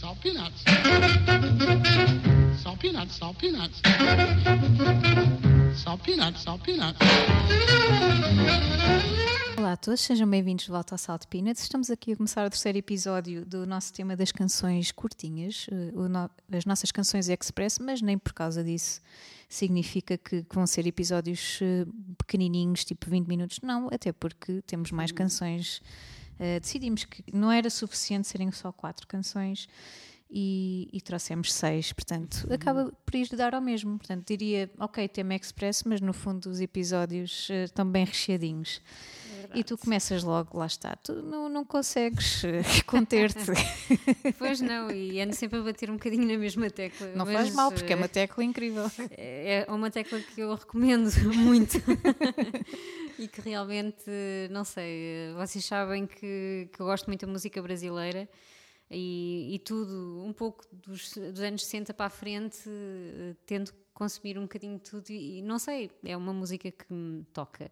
salt 0.00 0.20
peanuts. 0.20 0.62
Salt 2.62 2.78
peanuts, 2.80 3.16
salt 3.16 3.38
peanuts. 3.38 3.80
Salt 5.74 6.02
peanuts, 6.02 6.42
salt 6.42 6.62
peanuts. 6.62 6.98
Olá 9.56 9.72
a 9.72 9.76
todos, 9.76 10.02
sejam 10.02 10.28
bem-vindos 10.28 10.66
de 10.66 10.70
volta 10.70 10.94
ao 10.94 10.98
Salt 10.98 11.24
Peanuts. 11.28 11.62
Estamos 11.62 11.90
aqui 11.90 12.12
a 12.12 12.16
começar 12.16 12.46
o 12.46 12.50
terceiro 12.50 12.76
episódio 12.76 13.46
do 13.46 13.66
nosso 13.66 13.90
tema 13.90 14.14
das 14.14 14.30
canções 14.30 14.92
curtinhas, 14.92 15.66
eh, 15.72 16.56
as 16.56 16.66
nossas 16.66 16.92
canções 16.92 17.30
express, 17.30 17.78
mas 17.78 18.02
nem 18.02 18.18
por 18.18 18.34
causa 18.34 18.62
disso 18.62 19.00
significa 19.48 20.18
que, 20.18 20.42
que 20.42 20.54
vão 20.54 20.66
ser 20.66 20.86
episódios 20.86 21.58
eh, 21.62 21.86
pequenininhos, 22.18 22.84
tipo 22.84 23.08
20 23.08 23.26
minutos. 23.26 23.60
Não, 23.62 23.88
até 23.90 24.12
porque 24.12 24.60
temos 24.66 24.90
mais 24.90 25.10
canções. 25.10 25.80
Eh, 26.38 26.60
decidimos 26.60 27.04
que 27.04 27.24
não 27.32 27.50
era 27.50 27.70
suficiente 27.70 28.28
serem 28.28 28.50
só 28.50 28.70
quatro 28.72 29.06
canções 29.06 29.68
e, 30.30 30.88
e 30.92 31.00
trouxemos 31.00 31.52
seis, 31.52 31.92
portanto, 31.92 32.46
acaba 32.52 32.92
por 33.04 33.14
ir 33.14 33.28
dar 33.36 33.54
ao 33.54 33.60
mesmo. 33.60 33.96
Portanto, 33.96 34.26
diria, 34.26 34.70
ok, 34.78 35.06
tema 35.08 35.34
express, 35.34 35.84
mas 35.84 36.00
no 36.00 36.12
fundo 36.12 36.50
os 36.50 36.60
episódios 36.60 37.48
eh, 37.50 37.64
estão 37.64 37.88
bem 37.88 38.04
recheadinhos. 38.04 38.80
E 39.54 39.64
tu 39.64 39.76
começas 39.78 40.22
logo, 40.22 40.58
lá 40.58 40.66
está, 40.66 40.96
tu 40.96 41.14
não, 41.14 41.48
não 41.48 41.64
consegues 41.64 42.44
eh, 42.44 42.62
conter-te. 42.86 43.52
Pois 44.38 44.60
não, 44.60 44.90
e 44.90 45.20
ando 45.20 45.34
sempre 45.34 45.58
a 45.58 45.62
bater 45.62 45.90
um 45.90 45.94
bocadinho 45.94 46.26
na 46.26 46.36
mesma 46.36 46.68
tecla. 46.70 47.08
Não 47.14 47.24
faz 47.26 47.54
mal, 47.54 47.70
porque 47.72 47.92
é 47.92 47.96
uma 47.96 48.06
eh, 48.06 48.08
tecla 48.08 48.44
incrível. 48.44 48.90
É 49.10 49.66
uma 49.68 49.90
tecla 49.90 50.20
que 50.20 50.40
eu 50.40 50.54
recomendo 50.54 51.10
muito 51.34 51.80
e 53.18 53.28
que 53.28 53.40
realmente, 53.40 54.04
não 54.50 54.64
sei, 54.64 55.32
vocês 55.36 55.64
sabem 55.64 56.06
que, 56.06 56.68
que 56.72 56.80
eu 56.80 56.86
gosto 56.86 57.06
muito 57.06 57.24
da 57.24 57.32
música 57.32 57.60
brasileira 57.62 58.28
e, 58.90 59.54
e 59.54 59.58
tudo, 59.58 60.22
um 60.24 60.32
pouco 60.32 60.64
dos, 60.72 61.12
dos 61.14 61.40
anos 61.40 61.64
60 61.64 61.92
para 61.94 62.06
a 62.06 62.10
frente, 62.10 62.58
eh, 62.68 63.34
tento 63.44 63.74
consumir 63.92 64.36
um 64.38 64.42
bocadinho 64.42 64.76
de 64.76 64.82
tudo 64.90 65.08
e, 65.10 65.40
não 65.42 65.58
sei, 65.58 65.90
é 66.04 66.14
uma 66.16 66.32
música 66.32 66.70
que 66.70 66.92
me 66.92 67.24
toca. 67.32 67.70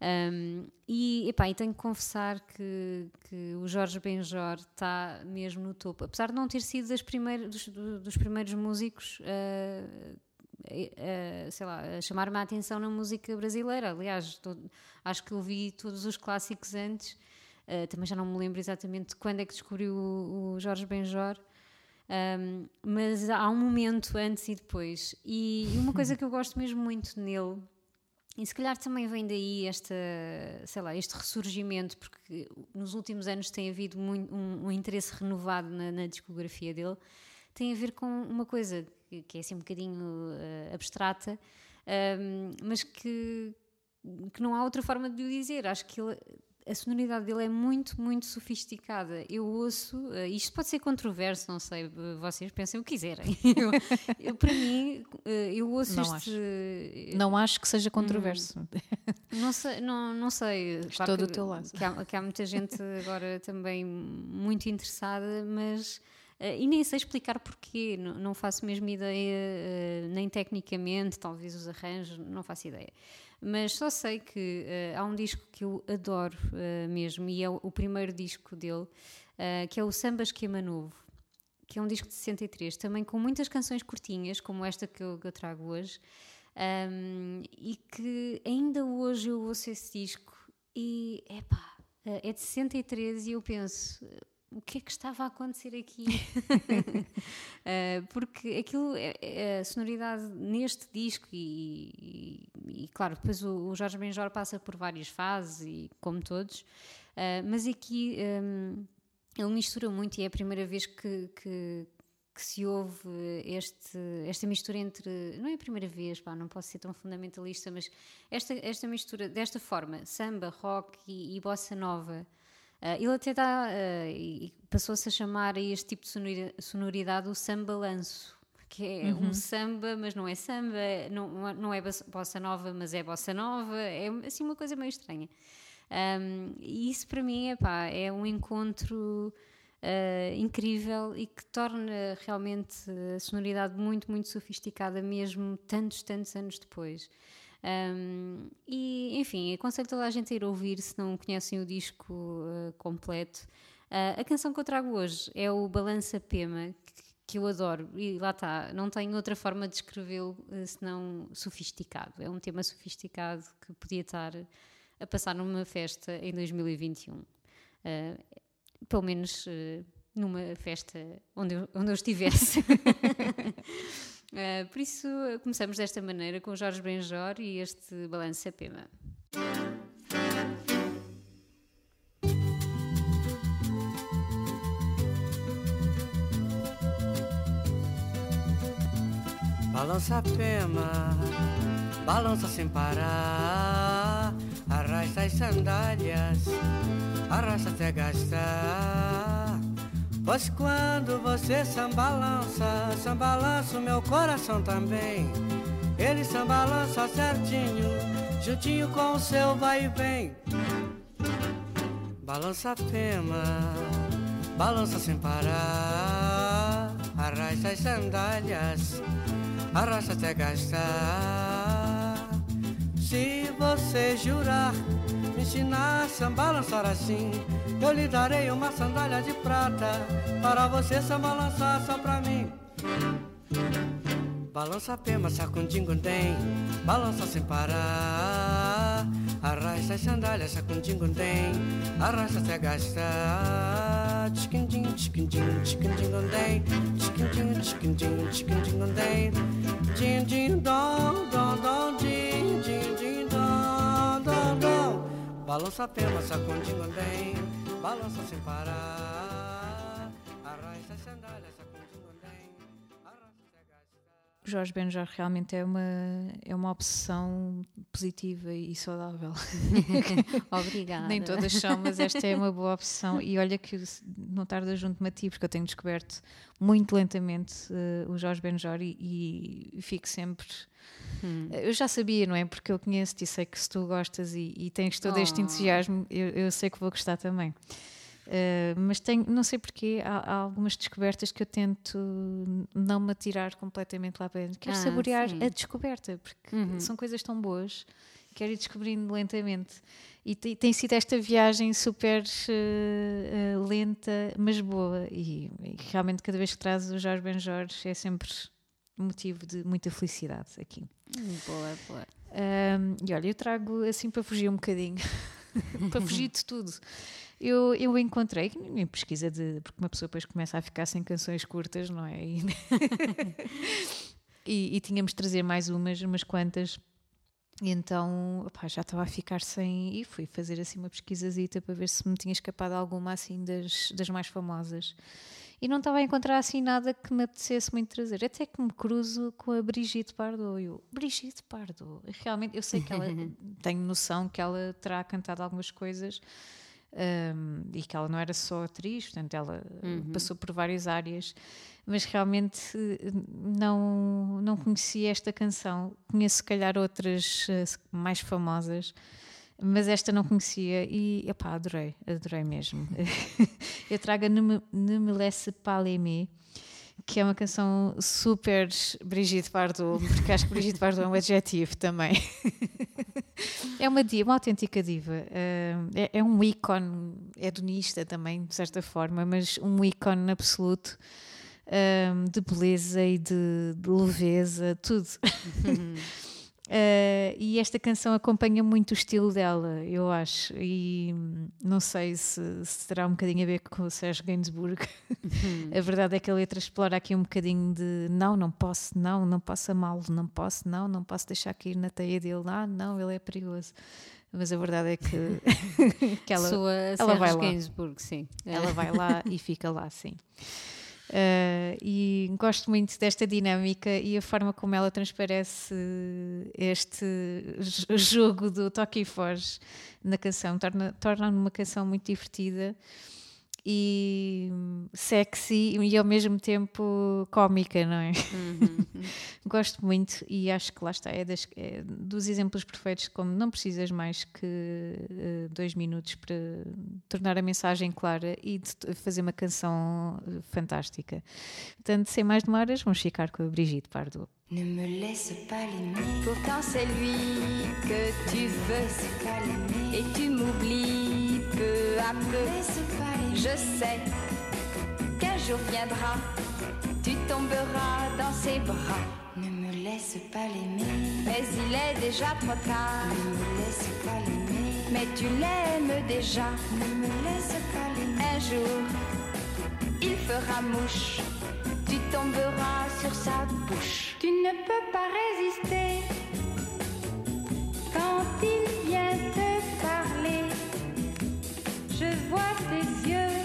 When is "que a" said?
396.20-396.34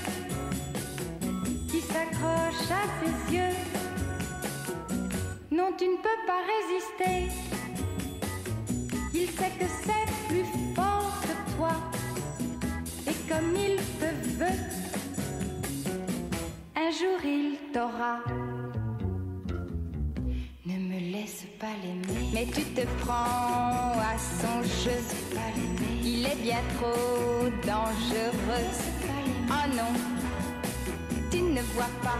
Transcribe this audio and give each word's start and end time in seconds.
qui 1.69 1.81
s'accrochent 1.81 2.71
à 2.71 2.85
ses 2.99 3.35
yeux. 3.35 3.55
Non, 5.51 5.71
tu 5.77 5.85
ne 5.85 5.97
peux 5.97 6.21
pas 6.25 6.41
résister. 6.55 7.31
Il 9.13 9.27
sait 9.27 9.51
que 9.59 9.65
c'est 9.83 10.07
plus 10.27 10.45
fort 10.75 11.13
que 11.21 11.55
toi. 11.57 11.75
Et 13.07 13.29
comme 13.29 13.55
il 13.55 13.75
te 13.99 14.09
veut, 14.39 14.61
un 16.75 16.91
jour 16.91 17.19
il 17.23 17.57
t'aura. 17.71 18.48
Pas. 21.59 21.67
Mais 22.33 22.45
tu 22.45 22.63
te 22.63 22.81
prends 23.01 23.93
à 24.11 24.15
son 24.17 24.63
jeu. 24.83 24.99
Il 26.03 26.25
est 26.25 26.41
bien 26.41 26.61
trop 26.77 27.49
dangereux. 27.65 28.69
Oh 29.49 29.75
non, 29.75 29.93
tu 31.31 31.41
ne 31.41 31.61
vois 31.73 31.93
pas 32.01 32.19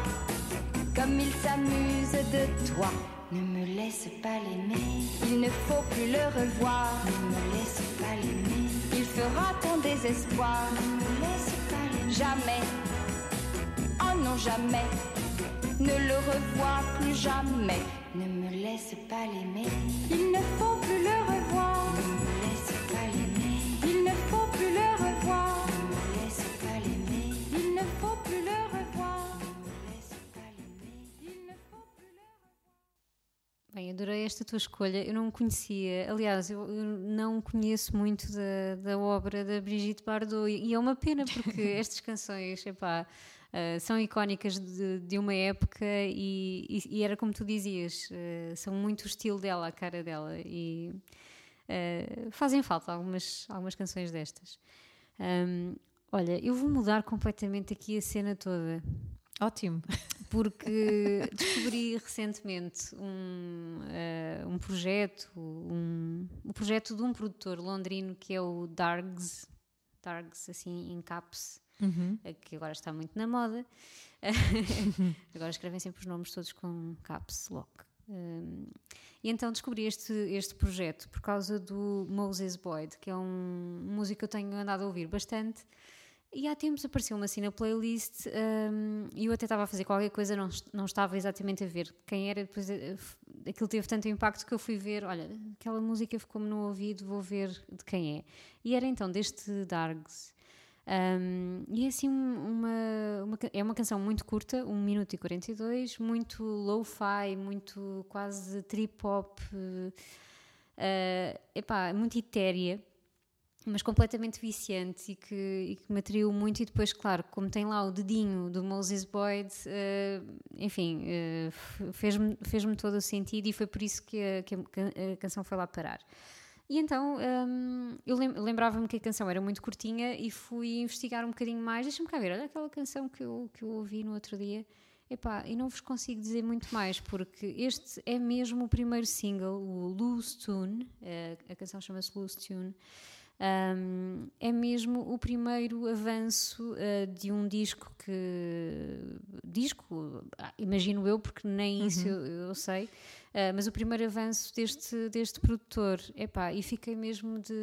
comme 0.96 1.20
il 1.20 1.32
s'amuse 1.44 2.12
de 2.32 2.74
toi. 2.74 2.92
Ne 3.32 3.40
me 3.40 3.66
laisse 3.76 4.08
pas 4.22 4.38
l'aimer. 4.46 4.84
Il 5.28 5.40
ne 5.42 5.50
faut 5.50 5.84
plus 5.92 6.12
le 6.12 6.24
revoir. 6.40 6.92
Ne 7.06 7.36
me 7.36 7.58
laisse 7.58 7.82
pas 8.00 8.16
l'aimer. 8.22 8.70
Il 8.94 9.06
fera 9.06 9.54
ton 9.62 9.78
désespoir. 9.78 10.68
Jamais, 12.10 12.62
oh 14.02 14.18
non 14.18 14.36
jamais, 14.36 14.84
ne 15.80 16.08
le 16.08 16.16
revois 16.16 16.82
plus 17.00 17.16
jamais. 17.16 17.99
Ne 18.16 18.26
me 18.26 18.50
laisse 18.50 18.96
pas 19.08 19.28
l'aimer. 19.28 19.68
Il 20.10 20.32
ne 20.32 20.40
faut 20.58 20.78
plus 20.82 20.98
le 20.98 21.16
revoir. 21.30 21.94
Ne 21.94 22.02
me 22.02 22.42
laisse 22.42 22.74
pas 22.92 23.06
l'aimer. 23.06 23.62
Il 23.84 24.04
ne 24.04 24.10
faut 24.30 24.48
plus 24.52 24.74
le 24.74 24.88
revoir. 24.98 25.68
Ne 25.68 25.84
me 25.90 26.24
laisse 26.24 26.44
pas 26.60 26.80
l'aimer. 26.80 27.36
Il 27.54 27.76
ne 27.76 27.84
faut 28.02 28.18
plus 28.24 28.42
le 28.42 28.58
revoir. 28.76 29.38
Ne 29.38 29.62
me 29.62 29.92
laisse 29.92 30.16
pas 30.34 30.50
l'aimer. 30.58 30.98
Il 31.22 31.46
ne 31.46 31.54
faut 31.70 31.86
plus 31.96 32.10
le 32.16 33.76
Bem, 33.76 33.92
adorei 33.92 34.26
esta 34.26 34.44
tua 34.44 34.58
escolha. 34.58 35.06
Eu 35.06 35.14
não 35.14 35.30
conhecia, 35.30 36.12
aliás, 36.12 36.50
eu, 36.50 36.68
eu 36.68 36.84
não 36.84 37.40
conheço 37.40 37.96
muito 37.96 38.26
da, 38.32 38.76
da 38.76 38.98
obra 38.98 39.46
da 39.46 39.62
Brigitte 39.62 40.04
Bardot 40.04 40.50
e 40.50 40.74
é 40.74 40.80
uma 40.80 40.96
pena 40.96 41.26
porque 41.26 41.62
estas 41.78 42.00
canções, 42.00 42.66
epá, 42.66 43.06
uh, 43.54 43.80
são 43.80 44.00
icónicas 44.00 44.60
de, 44.60 45.00
de 45.00 45.18
uma 45.18 45.34
época 45.34 45.86
e, 45.86 46.66
e, 46.70 46.98
e, 46.98 47.04
era 47.04 47.16
como 47.16 47.34
tu 47.34 47.44
dizias, 47.46 48.10
uh, 48.12 48.56
são 48.56 48.74
muito 48.74 49.04
o 49.04 49.08
estilo 49.08 49.40
dela, 49.40 49.68
a 49.68 49.72
cara 49.72 50.04
dela 50.04 50.38
e 50.40 50.92
uh, 51.70 52.32
fazem 52.32 52.64
falta 52.64 52.92
algumas, 52.92 53.46
algumas 53.50 53.76
canções 53.76 54.12
destas. 54.12 54.60
Um, 55.20 55.76
olha, 56.12 56.44
eu 56.44 56.54
vou 56.54 56.70
mudar 56.70 57.04
completamente 57.04 57.74
aqui 57.74 57.98
a 57.98 58.02
cena 58.02 58.36
toda. 58.36 58.82
Ótimo. 59.40 59.82
Porque 60.30 61.22
descobri 61.34 61.94
recentemente 61.98 62.96
um, 62.96 63.80
uh, 63.82 64.48
um 64.48 64.58
projeto, 64.60 65.32
um, 65.36 66.28
um, 66.46 66.54
projeto 66.54 66.96
de 66.96 67.02
um 67.02 67.14
produtor 67.14 67.60
londrino 67.60 68.16
que 68.16 68.34
é 68.34 68.42
o 68.42 68.68
Dargs, 68.68 69.48
Dargs 70.02 70.50
assim 70.50 70.92
em 70.92 71.02
caps, 71.02 71.60
uhum. 71.82 72.18
uh, 72.24 72.34
que 72.42 72.56
agora 72.56 72.72
está 72.72 72.92
muito 72.94 73.18
na 73.18 73.28
moda. 73.28 73.66
agora 75.34 75.50
escrevem 75.50 75.80
sempre 75.80 76.02
os 76.02 76.06
nomes 76.06 76.32
todos 76.32 76.52
com 76.52 76.96
caps 77.04 77.50
lock. 77.50 77.70
Um, 78.08 78.68
e 79.24 79.30
então 79.30 79.52
descobri 79.52 79.86
este, 79.86 80.14
este 80.14 80.56
projeto 80.56 81.08
por 81.10 81.22
causa 81.22 81.60
do 81.60 82.08
Moses 82.10 82.56
Boyd, 82.56 82.98
que 83.00 83.10
é 83.10 83.16
um 83.16 83.82
músico 83.86 84.20
que 84.20 84.26
eu 84.26 84.30
tenho 84.30 84.54
andado 84.54 84.84
a 84.84 84.88
ouvir 84.88 85.08
bastante. 85.08 85.66
E 86.32 86.48
há 86.48 86.56
tempos 86.56 86.86
apareceu-me 86.86 87.26
assim 87.26 87.42
na 87.42 87.52
playlist 87.52 88.28
um, 88.28 89.08
e 89.16 89.26
eu 89.26 89.34
até 89.34 89.46
estava 89.46 89.64
a 89.64 89.68
fazer 89.68 89.84
qualquer 89.84 90.12
coisa, 90.12 90.36
não, 90.36 90.48
não 90.72 90.86
estava 90.86 91.18
exatamente 91.18 91.64
a 91.64 91.68
ver 91.68 91.94
quem 92.06 92.30
era. 92.30 92.44
Depois 92.44 92.70
eh, 92.70 92.96
aquilo 93.48 93.68
teve 93.68 93.88
tanto 93.88 94.08
impacto 94.08 94.46
que 94.46 94.54
eu 94.54 94.60
fui 94.60 94.78
ver: 94.78 95.04
olha, 95.04 95.28
aquela 95.60 95.82
música 95.82 96.20
ficou-me 96.20 96.48
no 96.48 96.68
ouvido, 96.68 97.04
vou 97.04 97.20
ver 97.20 97.50
de 97.50 97.84
quem 97.84 98.20
é. 98.20 98.24
E 98.64 98.76
era 98.76 98.86
então 98.86 99.12
deste 99.12 99.66
Dargs. 99.66 100.32
Um, 100.90 101.66
e 101.68 101.86
é 101.86 101.88
assim 101.88 102.10
uma, 102.10 103.24
uma, 103.24 103.40
é 103.54 103.64
uma 103.64 103.76
canção 103.76 104.00
muito 104.00 104.26
curta, 104.26 104.66
1 104.66 104.76
minuto 104.76 105.14
e 105.14 105.18
42, 105.20 106.00
muito 106.00 106.44
lo-fi, 106.44 107.36
muito 107.38 108.04
quase 108.10 108.64
trip-hop, 108.64 109.40
uh, 109.54 109.94
epá, 111.54 111.94
muito 111.94 112.18
etérea 112.18 112.82
mas 113.66 113.82
completamente 113.82 114.40
viciante 114.40 115.12
e 115.12 115.16
que, 115.16 115.36
e 115.70 115.76
que 115.76 115.92
me 115.92 116.00
atraiu 116.00 116.32
muito. 116.32 116.62
E 116.62 116.66
depois, 116.66 116.94
claro, 116.94 117.24
como 117.30 117.50
tem 117.50 117.66
lá 117.66 117.84
o 117.84 117.92
dedinho 117.92 118.50
do 118.50 118.64
Moses 118.64 119.06
Boyd, 119.06 119.50
uh, 119.50 120.40
enfim, 120.58 121.04
uh, 121.04 121.92
fez-me 121.94 122.38
fez 122.42 122.64
todo 122.78 122.96
o 122.96 123.02
sentido 123.02 123.48
e 123.48 123.54
foi 123.54 123.68
por 123.68 123.82
isso 123.82 124.02
que 124.04 124.18
a, 124.18 124.44
que 124.44 124.56
a, 124.56 125.18
canção 125.20 125.44
foi 125.44 125.58
lá 125.58 125.68
parar. 125.68 126.00
E 126.70 126.78
então 126.78 127.18
um, 127.18 127.98
eu 128.06 128.16
lembrava-me 128.16 128.88
que 128.88 128.98
a 128.98 129.00
canção 129.00 129.28
era 129.28 129.42
muito 129.42 129.60
curtinha 129.60 130.14
e 130.16 130.30
fui 130.30 130.82
investigar 130.82 131.26
um 131.26 131.30
bocadinho 131.30 131.60
mais. 131.60 131.86
Deixa-me 131.88 132.08
cá 132.08 132.20
ver, 132.20 132.32
olha 132.32 132.46
aquela 132.46 132.70
canção 132.70 133.10
que 133.10 133.24
eu, 133.24 133.50
que 133.54 133.64
eu 133.64 133.70
ouvi 133.70 134.04
no 134.04 134.14
outro 134.14 134.38
dia. 134.38 134.64
Epá, 135.10 135.44
e 135.48 135.56
não 135.56 135.68
vos 135.68 135.82
consigo 135.82 136.22
dizer 136.22 136.44
muito 136.44 136.72
mais, 136.72 137.00
porque 137.00 137.48
este 137.58 138.00
é 138.06 138.20
mesmo 138.20 138.66
o 138.66 138.68
primeiro 138.68 139.08
single, 139.08 139.60
o 139.60 139.88
Loose 139.88 140.38
Tune, 140.38 140.88
a, 141.02 141.52
a 141.52 141.56
canção 141.56 141.82
chama-se 141.82 142.12
Loose 142.16 142.38
Tune, 142.38 142.76
um, 143.42 144.28
é 144.38 144.52
mesmo 144.52 145.14
o 145.14 145.18
primeiro 145.18 145.88
avanço 145.88 146.74
uh, 146.74 147.08
de 147.08 147.32
um 147.32 147.48
disco 147.48 147.90
que. 148.04 149.00
Disco, 149.46 150.26
ah, 150.38 150.54
imagino 150.58 151.08
eu, 151.08 151.18
porque 151.18 151.48
nem 151.48 151.80
uhum. 151.80 151.88
isso 151.88 152.06
eu, 152.06 152.26
eu 152.26 152.56
sei, 152.56 152.84
uh, 152.84 153.56
mas 153.56 153.66
o 153.66 153.72
primeiro 153.72 154.04
avanço 154.04 154.54
deste, 154.54 155.08
deste 155.08 155.40
produtor. 155.40 156.02
Epá, 156.18 156.52
e 156.52 156.62
fiquei 156.62 156.98
mesmo 156.98 157.40
de, 157.40 157.54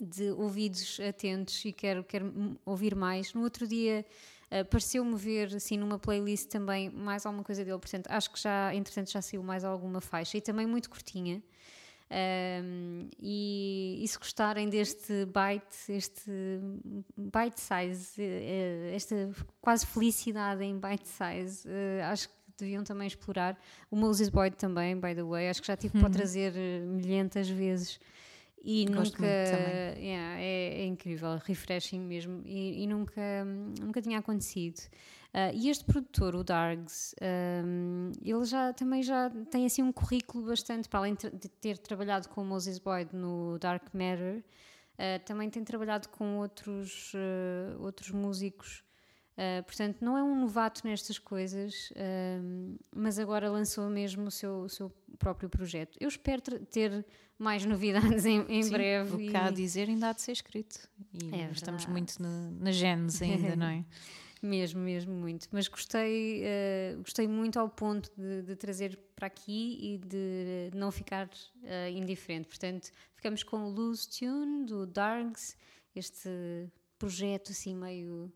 de 0.00 0.30
ouvidos 0.30 1.00
atentos 1.06 1.62
e 1.62 1.70
quero, 1.70 2.02
quero 2.02 2.58
ouvir 2.64 2.94
mais. 2.94 3.34
No 3.34 3.42
outro 3.42 3.66
dia. 3.66 4.06
Uh, 4.48 4.64
pareceu-me 4.64 5.16
ver 5.16 5.56
assim 5.56 5.76
numa 5.76 5.98
playlist 5.98 6.46
também 6.46 6.88
mais 6.88 7.26
alguma 7.26 7.42
coisa 7.42 7.64
dele, 7.64 7.80
portanto 7.80 8.06
acho 8.08 8.30
que 8.30 8.40
já 8.40 8.72
entretanto 8.72 9.10
já 9.10 9.20
saiu 9.20 9.42
mais 9.42 9.64
alguma 9.64 10.00
faixa 10.00 10.38
e 10.38 10.40
também 10.40 10.64
muito 10.64 10.88
curtinha 10.88 11.42
um, 12.08 13.08
e, 13.18 13.98
e, 14.00 14.06
se 14.06 14.16
gostarem 14.16 14.68
deste 14.68 15.26
bite, 15.26 15.92
este 15.92 16.30
bite 17.16 17.60
size, 17.60 18.22
eh, 18.22 18.92
esta 18.94 19.30
quase 19.60 19.84
felicidade 19.86 20.62
em 20.62 20.78
bite 20.78 21.08
size, 21.08 21.66
uh, 21.66 22.04
acho 22.04 22.28
que 22.28 22.34
deviam 22.58 22.84
também 22.84 23.08
explorar. 23.08 23.58
O 23.90 23.96
Moses 23.96 24.28
Boyd 24.28 24.56
também, 24.56 24.94
by 24.98 25.14
the 25.16 25.24
way, 25.24 25.48
acho 25.48 25.60
que 25.60 25.66
já 25.66 25.76
tive 25.76 25.96
uhum. 25.96 26.02
para 26.02 26.12
trazer 26.12 26.52
eh, 26.56 26.80
milhentas 26.86 27.48
vezes. 27.48 27.98
E 28.68 28.84
Gosto 28.86 29.12
nunca. 29.12 29.26
Yeah, 29.26 30.40
é, 30.40 30.80
é, 30.80 30.86
incrível, 30.86 31.38
refreshing 31.44 32.00
mesmo. 32.00 32.42
E, 32.44 32.82
e 32.82 32.86
nunca, 32.88 33.22
nunca 33.80 34.02
tinha 34.02 34.18
acontecido. 34.18 34.80
Uh, 35.32 35.54
e 35.54 35.70
este 35.70 35.84
produtor, 35.84 36.34
o 36.34 36.42
Dargs, 36.42 37.14
um, 37.64 38.10
ele 38.24 38.44
já 38.44 38.72
também 38.72 39.04
já 39.04 39.30
tem 39.50 39.66
assim 39.66 39.82
um 39.82 39.92
currículo 39.92 40.48
bastante, 40.48 40.88
para 40.88 40.98
além 40.98 41.14
de 41.14 41.48
ter 41.48 41.78
trabalhado 41.78 42.28
com 42.28 42.42
o 42.42 42.44
Moses 42.44 42.80
Boyd 42.80 43.14
no 43.14 43.56
Dark 43.60 43.84
Matter, 43.94 44.42
uh, 44.94 45.24
também 45.24 45.48
tem 45.48 45.62
trabalhado 45.62 46.08
com 46.08 46.38
outros, 46.38 47.12
uh, 47.14 47.80
outros 47.80 48.10
músicos. 48.10 48.82
Portanto, 49.66 50.02
não 50.02 50.16
é 50.16 50.22
um 50.22 50.40
novato 50.40 50.86
nestas 50.86 51.18
coisas, 51.18 51.92
mas 52.94 53.18
agora 53.18 53.50
lançou 53.50 53.88
mesmo 53.88 54.26
o 54.26 54.30
seu, 54.30 54.60
o 54.62 54.68
seu 54.68 54.90
próprio 55.18 55.48
projeto. 55.48 55.96
Eu 56.00 56.08
espero 56.08 56.40
ter 56.66 57.04
mais 57.38 57.64
novidades 57.64 58.24
em, 58.24 58.44
em 58.48 58.62
Sim, 58.62 58.70
breve. 58.70 59.14
O 59.14 59.18
que 59.18 59.30
e... 59.30 59.36
há 59.36 59.46
a 59.46 59.50
dizer 59.50 59.88
ainda 59.88 60.10
há 60.10 60.12
de 60.12 60.22
ser 60.22 60.32
escrito. 60.32 60.88
E 61.12 61.34
é 61.34 61.50
estamos 61.50 61.86
muito 61.86 62.20
na, 62.22 62.50
na 62.50 62.72
genes 62.72 63.20
ainda, 63.20 63.56
não 63.56 63.66
é? 63.66 63.84
Mesmo, 64.42 64.80
mesmo 64.80 65.14
muito. 65.14 65.48
Mas 65.50 65.66
gostei, 65.66 66.42
uh, 66.44 66.98
gostei 66.98 67.26
muito 67.26 67.58
ao 67.58 67.70
ponto 67.70 68.10
de, 68.16 68.42
de, 68.42 68.54
trazer 68.54 68.96
para 69.16 69.26
aqui 69.26 69.78
e 69.80 69.98
de 69.98 70.70
não 70.76 70.92
ficar 70.92 71.26
uh, 71.26 71.90
indiferente. 71.90 72.46
Portanto, 72.46 72.90
ficamos 73.14 73.42
com 73.42 73.64
o 73.64 73.70
Loose 73.70 74.08
Tune 74.08 74.66
do 74.66 74.86
Dargs, 74.86 75.56
este 75.94 76.28
projeto 76.98 77.50
assim 77.50 77.74
meio 77.74 78.30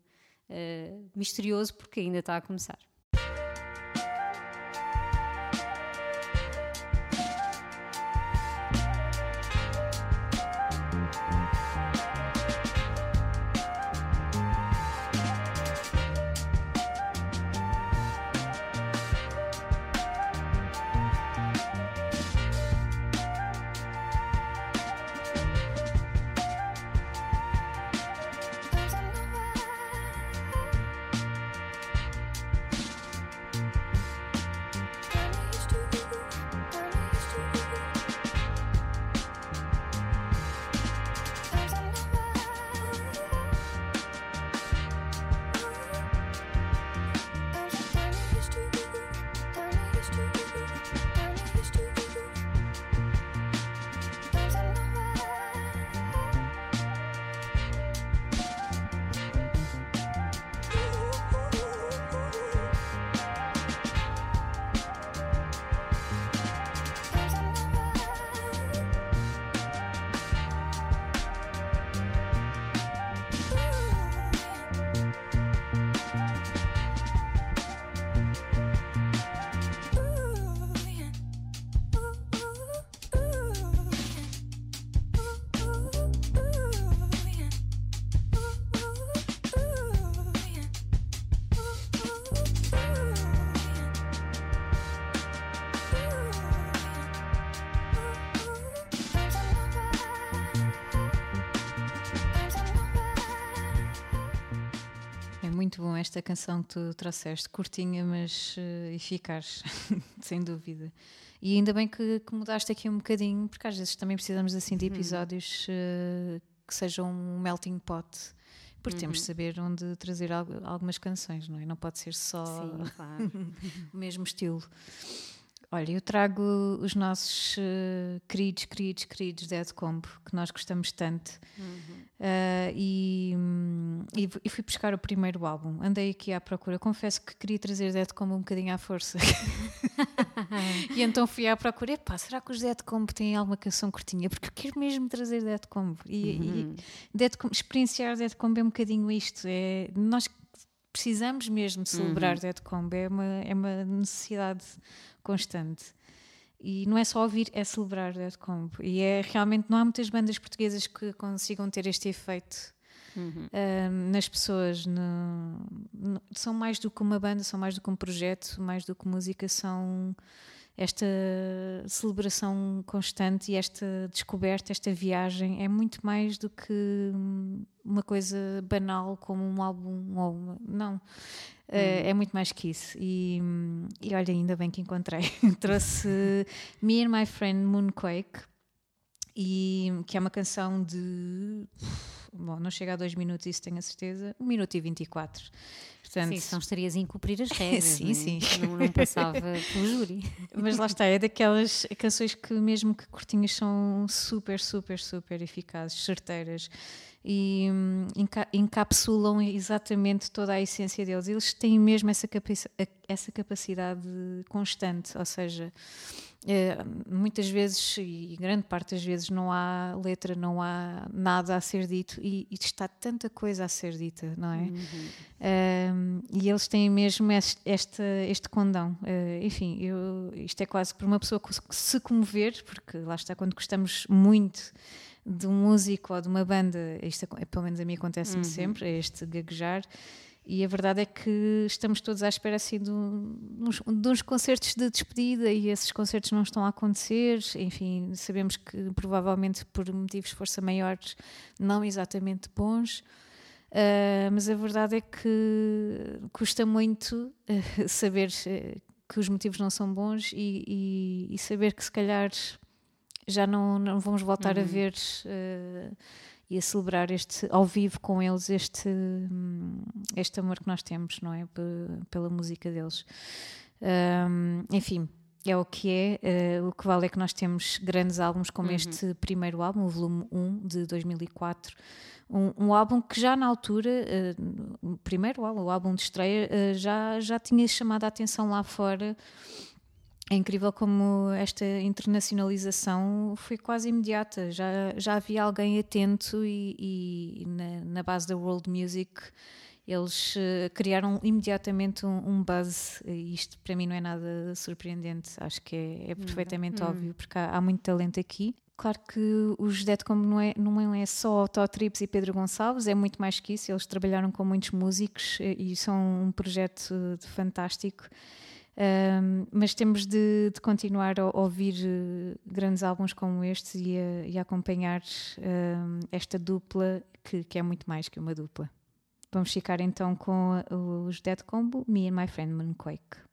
uh, 0.51 1.09
misterioso, 1.15 1.73
porque 1.73 2.01
ainda 2.01 2.19
está 2.19 2.37
a 2.37 2.41
começar. 2.41 2.77
history. 50.01 50.40
Muito 105.61 105.79
bom 105.79 105.95
esta 105.95 106.23
canção 106.23 106.63
que 106.63 106.69
tu 106.69 106.93
trouxeste, 106.95 107.47
curtinha, 107.47 108.03
mas 108.03 108.55
uh, 108.57 108.95
eficaz, 108.95 109.61
sem 110.19 110.41
dúvida. 110.41 110.91
E 111.39 111.55
ainda 111.55 111.71
bem 111.71 111.87
que, 111.87 112.19
que, 112.19 112.33
mudaste 112.33 112.71
aqui 112.71 112.89
um 112.89 112.97
bocadinho, 112.97 113.47
porque 113.47 113.67
às 113.67 113.77
vezes 113.77 113.95
também 113.95 114.17
precisamos 114.17 114.55
assim 114.55 114.75
de 114.75 114.87
uhum. 114.87 114.95
episódios 114.95 115.67
uh, 115.67 116.41
que 116.67 116.73
sejam 116.73 117.11
um 117.11 117.39
melting 117.39 117.77
pot. 117.77 118.07
Porque 118.81 118.95
uhum. 118.95 119.01
temos 119.01 119.17
de 119.19 119.23
saber 119.23 119.59
onde 119.59 119.95
trazer 119.97 120.31
algumas 120.31 120.97
canções, 120.97 121.47
não 121.47 121.59
é? 121.59 121.65
Não 121.67 121.75
pode 121.75 121.99
ser 121.99 122.15
só 122.15 122.43
Sim, 122.43 122.83
claro. 122.97 123.31
o 123.93 123.97
mesmo 123.97 124.23
estilo. 124.23 124.63
Olha, 125.73 125.93
eu 125.93 126.01
trago 126.01 126.41
os 126.81 126.95
nossos 126.95 127.55
uh, 127.55 128.21
queridos, 128.27 128.65
queridos, 128.65 129.05
queridos 129.05 129.47
Dead 129.47 129.71
Combo, 129.71 130.05
que 130.25 130.35
nós 130.35 130.51
gostamos 130.51 130.91
tanto. 130.91 131.39
Uhum. 131.57 132.01
Uh, 132.19 132.73
e, 132.75 133.33
e, 134.17 134.29
e, 134.43 134.49
fui 134.49 134.65
buscar 134.65 134.93
o 134.93 134.97
primeiro 134.97 135.45
álbum. 135.45 135.81
Andei 135.81 136.09
aqui 136.09 136.33
à 136.33 136.41
procura. 136.41 136.77
Confesso 136.77 137.21
que 137.21 137.33
queria 137.37 137.57
trazer 137.57 137.93
Dead 137.93 138.11
Combo 138.11 138.35
um 138.35 138.39
bocadinho 138.39 138.73
à 138.73 138.77
força. 138.77 139.17
e 140.93 141.01
então 141.01 141.25
fui 141.25 141.47
à 141.47 141.55
procura. 141.55 141.93
Epá, 141.93 142.17
será 142.17 142.41
que 142.41 142.51
os 142.51 142.59
Dead 142.59 142.81
Combo 142.83 143.13
têm 143.13 143.37
alguma 143.37 143.55
canção 143.55 143.89
curtinha? 143.89 144.29
Porque 144.29 144.49
eu 144.49 144.51
quero 144.53 144.77
mesmo 144.77 145.07
trazer 145.07 145.41
Dead 145.41 145.65
Combo. 145.69 145.99
E, 146.05 146.37
uhum. 146.37 146.75
e 147.13 147.17
Dead 147.17 147.37
Combo, 147.37 147.53
experienciar 147.53 148.17
Dead 148.17 148.35
Combo 148.35 148.59
é 148.59 148.63
um 148.63 148.67
bocadinho 148.67 149.09
isto. 149.09 149.43
É, 149.45 149.89
nós 149.95 150.27
precisamos 150.91 151.47
mesmo 151.49 151.83
de 151.83 151.89
celebrar 151.89 152.35
uhum. 152.35 152.41
Dead 152.41 152.59
Combo. 152.61 152.95
É 152.95 153.07
uma, 153.07 153.23
é 153.23 153.53
uma 153.53 153.85
necessidade 153.85 154.63
constante. 155.23 155.85
E 156.59 156.85
não 156.85 156.97
é 156.97 157.03
só 157.03 157.23
ouvir, 157.23 157.49
é 157.53 157.63
celebrar 157.63 158.13
Dead 158.13 158.35
Combo. 158.37 158.77
E 158.81 159.01
é 159.01 159.21
realmente, 159.21 159.65
não 159.69 159.77
há 159.77 159.83
muitas 159.83 160.09
bandas 160.09 160.37
portuguesas 160.37 160.85
que 160.85 161.11
consigam 161.13 161.69
ter 161.69 161.87
este 161.87 162.09
efeito 162.09 162.73
uhum. 163.15 163.47
um, 163.51 164.11
nas 164.11 164.27
pessoas. 164.27 164.85
No, 164.85 165.59
no, 165.93 166.21
são 166.31 166.53
mais 166.53 166.79
do 166.79 166.91
que 166.91 167.01
uma 167.01 167.19
banda, 167.19 167.43
são 167.43 167.59
mais 167.59 167.75
do 167.75 167.81
que 167.81 167.89
um 167.89 167.95
projeto, 167.95 168.61
mais 168.61 168.85
do 168.85 168.95
que 168.95 169.07
música, 169.07 169.47
são 169.47 170.15
esta 170.77 171.05
celebração 171.87 172.83
constante 172.85 173.51
e 173.51 173.55
esta 173.55 173.85
descoberta, 174.11 174.71
esta 174.71 174.91
viagem 174.93 175.63
é 175.63 175.67
muito 175.67 175.99
mais 176.03 176.37
do 176.37 176.49
que 176.49 177.11
uma 177.83 178.01
coisa 178.01 178.37
banal 178.63 179.17
como 179.17 179.43
um 179.43 179.61
álbum 179.61 180.17
ou 180.17 180.33
uma, 180.33 180.57
não 180.67 181.01
é, 181.71 182.09
é 182.09 182.13
muito 182.13 182.31
mais 182.31 182.51
que 182.51 182.69
isso. 182.69 182.97
E, 182.99 183.41
e 184.01 184.13
olha, 184.13 184.31
ainda 184.31 184.55
bem 184.55 184.69
que 184.69 184.81
encontrei. 184.81 185.21
Trouxe 185.59 186.45
Me 186.81 187.03
and 187.03 187.09
My 187.09 187.25
Friend 187.25 187.65
Moonquake, 187.65 188.41
e, 189.35 189.91
que 190.05 190.17
é 190.17 190.19
uma 190.19 190.29
canção 190.29 190.83
de. 190.83 191.65
Bom, 192.33 192.59
não 192.59 192.71
chega 192.71 192.93
a 192.93 192.95
dois 192.95 193.13
minutos, 193.13 193.45
isso 193.45 193.61
tenho 193.61 193.77
a 193.77 193.81
certeza. 193.81 194.35
Um 194.39 194.45
minuto 194.45 194.75
e 194.75 194.79
24. 194.79 195.43
Portanto, 196.01 196.33
sim, 196.33 196.39
senão 196.39 196.59
estarias 196.59 196.95
a 196.95 196.99
incumprir 196.99 197.41
as 197.41 197.51
regras. 197.57 197.83
sim, 197.83 198.11
é? 198.11 198.13
sim. 198.13 198.39
Não, 198.61 198.77
não 198.77 198.87
passava 198.89 199.33
pelo 199.41 199.87
júri. 199.87 200.23
Mas 200.55 200.77
lá 200.77 200.85
está, 200.85 201.05
é 201.05 201.19
daquelas 201.19 201.85
canções 201.97 202.33
que, 202.33 202.53
mesmo 202.53 202.95
que 202.95 203.05
curtinhas, 203.07 203.53
são 203.53 204.05
super, 204.09 204.59
super, 204.59 204.97
super 204.99 205.41
eficazes, 205.41 206.03
certeiras 206.03 206.69
e 207.23 207.69
hum, 207.71 208.07
encapsulam 208.51 209.41
exatamente 209.41 210.31
toda 210.31 210.53
a 210.53 210.61
essência 210.61 211.05
deles. 211.05 211.27
Eles 211.27 211.53
têm 211.53 211.79
mesmo 211.79 212.09
essa, 212.09 212.27
capaci 212.27 212.67
essa 213.07 213.31
capacidade 213.31 214.07
constante, 214.49 215.17
ou 215.17 215.25
seja, 215.25 215.71
muitas 217.07 217.47
vezes, 217.49 217.97
e 217.97 218.35
grande 218.39 218.63
parte 218.63 218.95
das 218.95 219.03
vezes, 219.03 219.29
não 219.29 219.51
há 219.51 219.93
letra, 220.03 220.35
não 220.35 220.61
há 220.61 221.07
nada 221.13 221.55
a 221.55 221.61
ser 221.61 221.85
dito 221.85 222.19
e, 222.19 222.47
e 222.49 222.55
está 222.55 222.87
tanta 222.87 223.29
coisa 223.29 223.65
a 223.65 223.67
ser 223.67 223.95
dita, 223.95 224.33
não 224.35 224.51
é? 224.51 224.61
Uhum. 224.61 226.21
e 226.31 226.49
eles 226.49 226.67
têm 226.67 226.89
mesmo 226.89 227.31
este, 227.31 227.61
este, 227.63 228.01
este 228.27 228.49
condão. 228.49 228.97
Uh, 229.01 229.43
enfim, 229.43 229.77
eu, 229.83 230.31
isto 230.33 230.61
é 230.61 230.65
quase 230.65 230.95
para 230.95 231.05
uma 231.05 231.19
pessoa 231.19 231.39
se 231.69 231.99
comover, 231.99 232.63
porque 232.63 232.97
lá 232.97 233.15
está, 233.15 233.35
quando 233.35 233.53
gostamos 233.53 234.07
muito 234.09 234.73
de 235.23 235.45
um 235.45 235.53
músico 235.53 236.15
ou 236.15 236.21
de 236.21 236.27
uma 236.27 236.43
banda, 236.43 236.79
isto 237.03 237.27
é, 237.37 237.45
pelo 237.45 237.65
menos 237.65 237.79
a 237.79 237.85
mim 237.85 237.93
acontece-me 237.93 238.43
uhum. 238.43 238.43
sempre, 238.43 238.87
é 238.87 238.97
este 238.97 239.25
gaguejar. 239.27 239.83
E 240.45 240.65
a 240.65 240.67
verdade 240.67 241.01
é 241.01 241.05
que 241.05 241.65
estamos 241.67 242.01
todos 242.01 242.23
à 242.23 242.29
espera 242.29 242.55
assim, 242.55 242.79
de, 242.79 242.89
uns, 242.91 243.81
de 243.85 244.09
uns 244.09 244.21
concertos 244.21 244.73
de 244.75 244.89
despedida 244.89 245.51
e 245.51 245.69
esses 245.69 245.91
concertos 245.91 246.31
não 246.31 246.41
estão 246.41 246.65
a 246.65 246.69
acontecer. 246.69 247.39
Enfim, 247.55 248.11
sabemos 248.15 248.57
que 248.57 248.91
provavelmente 248.95 249.63
por 249.65 249.91
motivos 249.93 250.31
de 250.31 250.35
força 250.35 250.59
maiores, 250.59 251.15
não 251.59 251.85
exatamente 251.85 252.49
bons. 252.55 253.03
Uh, 253.71 254.27
mas 254.33 254.49
a 254.49 254.55
verdade 254.55 254.97
é 254.97 255.01
que 255.01 256.19
custa 256.33 256.65
muito 256.65 257.33
uh, 257.47 257.87
saber 257.87 258.29
uh, 258.29 258.81
que 259.07 259.19
os 259.19 259.29
motivos 259.29 259.59
não 259.59 259.69
são 259.69 259.93
bons 259.93 260.33
e, 260.33 260.65
e, 260.67 261.27
e, 261.31 261.37
saber 261.37 261.73
que 261.73 261.83
se 261.83 261.91
calhar 261.91 262.31
já 263.25 263.47
não, 263.47 263.79
não 263.79 263.99
vamos 263.99 264.21
voltar 264.21 264.57
uhum. 264.57 264.63
a 264.63 264.65
ver 264.65 264.93
uh, 265.25 265.97
e 266.51 266.57
a 266.57 266.61
celebrar 266.61 267.09
este 267.11 267.47
ao 267.49 267.63
vivo 267.63 267.97
com 268.01 268.21
eles 268.21 268.49
este 268.49 268.89
hum, 268.89 269.83
este 270.17 270.37
amor 270.41 270.59
que 270.59 270.67
nós 270.67 270.83
temos 270.83 271.21
não 271.21 271.33
é? 271.33 271.47
Pela 272.09 272.29
música 272.29 272.69
deles. 272.69 273.05
Um, 273.81 274.65
enfim 274.69 275.07
é 275.45 275.57
o 275.57 275.65
que 275.65 275.89
é, 275.89 276.59
uh, 276.61 276.67
o 276.67 276.71
que 276.71 276.85
vale 276.85 277.05
é 277.05 277.09
que 277.09 277.17
nós 277.17 277.33
temos 277.33 277.79
grandes 277.79 278.19
álbuns 278.19 278.49
como 278.49 278.69
uhum. 278.69 278.75
este 278.75 279.13
primeiro 279.15 279.63
álbum, 279.63 279.85
o 279.85 279.89
volume 279.89 280.27
1 280.31 280.67
de 280.67 280.85
2004, 280.85 281.75
um, 282.29 282.53
um 282.57 282.73
álbum 282.75 283.01
que 283.01 283.19
já 283.19 283.35
na 283.35 283.47
altura, 283.47 283.89
uh, 284.39 284.93
o 284.93 284.97
primeiro 284.97 285.43
álbum, 285.43 285.63
o 285.63 285.69
álbum 285.71 285.95
de 285.95 286.03
estreia, 286.03 286.47
uh, 286.47 286.77
já, 286.77 287.19
já 287.19 287.39
tinha 287.39 287.67
chamado 287.67 288.03
a 288.03 288.07
atenção 288.07 288.51
lá 288.51 288.61
fora 288.61 289.17
é 290.31 290.35
incrível 290.35 290.71
como 290.71 291.29
esta 291.31 291.65
internacionalização 291.65 293.33
foi 293.35 293.57
quase 293.57 293.89
imediata. 293.89 294.49
Já, 294.49 294.93
já 294.95 295.15
havia 295.15 295.43
alguém 295.43 295.77
atento 295.77 296.45
e, 296.45 297.43
e 297.43 297.45
na, 297.45 297.81
na, 297.83 298.01
base 298.03 298.27
da 298.27 298.37
world 298.37 298.69
music 298.69 299.11
eles 299.85 300.37
uh, 300.37 300.69
criaram 300.73 301.19
imediatamente 301.21 302.05
um, 302.05 302.29
um, 302.29 302.43
buzz. 302.43 303.03
Isto 303.05 303.59
para 303.59 303.75
mim 303.75 303.87
não 303.87 303.95
é 303.95 303.99
nada 303.99 304.55
surpreendente. 304.55 305.31
Acho 305.37 305.61
que 305.63 305.75
é, 305.75 306.11
é 306.11 306.15
perfeitamente 306.15 306.81
hum. 306.81 306.87
óbvio 306.87 307.13
porque 307.13 307.37
há, 307.37 307.49
há, 307.49 307.59
muito 307.59 307.81
talento 307.81 308.17
aqui. 308.17 308.55
Claro 308.77 308.99
que 309.11 309.53
os 309.59 309.83
Deadcom 309.83 310.15
não 310.15 310.39
é, 310.39 310.53
não 310.57 310.95
é 310.95 311.05
só 311.05 311.45
Trips 311.45 311.99
e 311.99 312.07
Pedro 312.07 312.33
Gonçalves, 312.33 312.87
é 312.87 312.95
muito 312.95 313.19
mais 313.19 313.39
que 313.41 313.53
isso. 313.53 313.69
Eles 313.69 313.85
trabalharam 313.85 314.31
com 314.31 314.45
muitos 314.45 314.71
músicos 314.71 315.39
e 315.41 315.75
são 315.75 316.23
um 316.23 316.31
projeto 316.31 317.19
fantástico. 317.19 318.05
Um, 318.77 319.45
mas 319.51 319.73
temos 319.73 320.05
de, 320.05 320.49
de, 320.53 320.61
continuar 320.61 321.19
a 321.19 321.25
ouvir 321.37 321.75
uh, 321.85 322.39
grandes 322.45 322.83
álbuns 322.83 323.11
como 323.11 323.43
estes 323.43 323.75
e 323.75 323.97
a, 323.97 324.25
e 324.25 324.39
acompanhar 324.39 325.01
um, 325.39 325.99
esta 326.11 326.39
dupla 326.39 327.03
que, 327.23 327.43
que, 327.43 327.59
é 327.59 327.61
muito 327.61 327.87
mais 327.87 328.07
que 328.07 328.19
uma 328.19 328.33
dupla. 328.33 328.69
Vamos 329.31 329.51
ficar 329.51 329.79
então 329.79 330.15
com 330.15 330.61
os 331.07 331.21
Dead 331.21 331.41
Combo, 331.43 331.85
Me 331.87 332.07
and 332.09 332.13
My 332.13 332.27
Friend 332.27 332.53
Moonquake. 332.53 333.30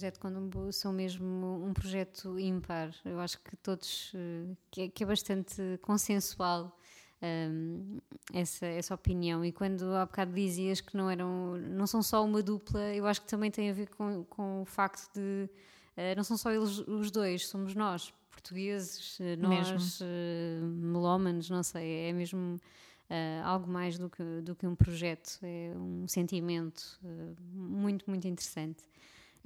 Dead 0.00 0.18
Colombo 0.18 0.72
são 0.72 0.92
mesmo 0.92 1.64
um 1.64 1.72
projeto 1.72 2.38
ímpar. 2.38 2.94
Eu 3.04 3.20
acho 3.20 3.38
que 3.40 3.56
todos, 3.56 4.12
uh, 4.14 4.56
que, 4.70 4.82
é, 4.82 4.88
que, 4.88 5.04
é, 5.04 5.06
bastante 5.06 5.78
consensual 5.82 6.76
um, 7.22 7.98
essa, 8.32 8.66
essa 8.66 8.94
opinião. 8.94 9.44
E 9.44 9.52
quando 9.52 9.84
há 9.94 10.06
bocado 10.06 10.32
dizias 10.32 10.80
que 10.80 10.96
não 10.96 11.10
eram, 11.10 11.56
não 11.56 11.86
são 11.86 12.02
só 12.02 12.24
uma 12.24 12.42
dupla, 12.42 12.94
eu 12.94 13.06
acho 13.06 13.22
que 13.22 13.28
também 13.28 13.50
tem 13.50 13.70
a 13.70 13.72
ver 13.72 13.88
com, 13.90 14.24
com 14.24 14.62
o 14.62 14.64
facto 14.64 15.12
de 15.14 15.48
uh, 15.96 16.16
não 16.16 16.24
são 16.24 16.36
só 16.36 16.50
eles 16.52 16.78
os 16.78 17.10
dois, 17.10 17.46
somos 17.48 17.74
nós, 17.74 18.12
portugueses, 18.30 19.18
nós, 19.38 20.00
uh, 20.00 20.04
melómanos, 20.64 21.50
não 21.50 21.62
sei, 21.62 22.08
é 22.08 22.12
mesmo 22.12 22.60
uh, 23.10 23.44
algo 23.44 23.70
mais 23.70 23.98
do 23.98 24.08
que, 24.08 24.40
do 24.42 24.54
que 24.54 24.66
um 24.66 24.74
projeto, 24.74 25.38
é 25.42 25.72
um 25.76 26.06
sentimento 26.06 26.98
uh, 27.02 27.36
muito, 27.52 28.04
muito 28.08 28.26
interessante. 28.28 28.84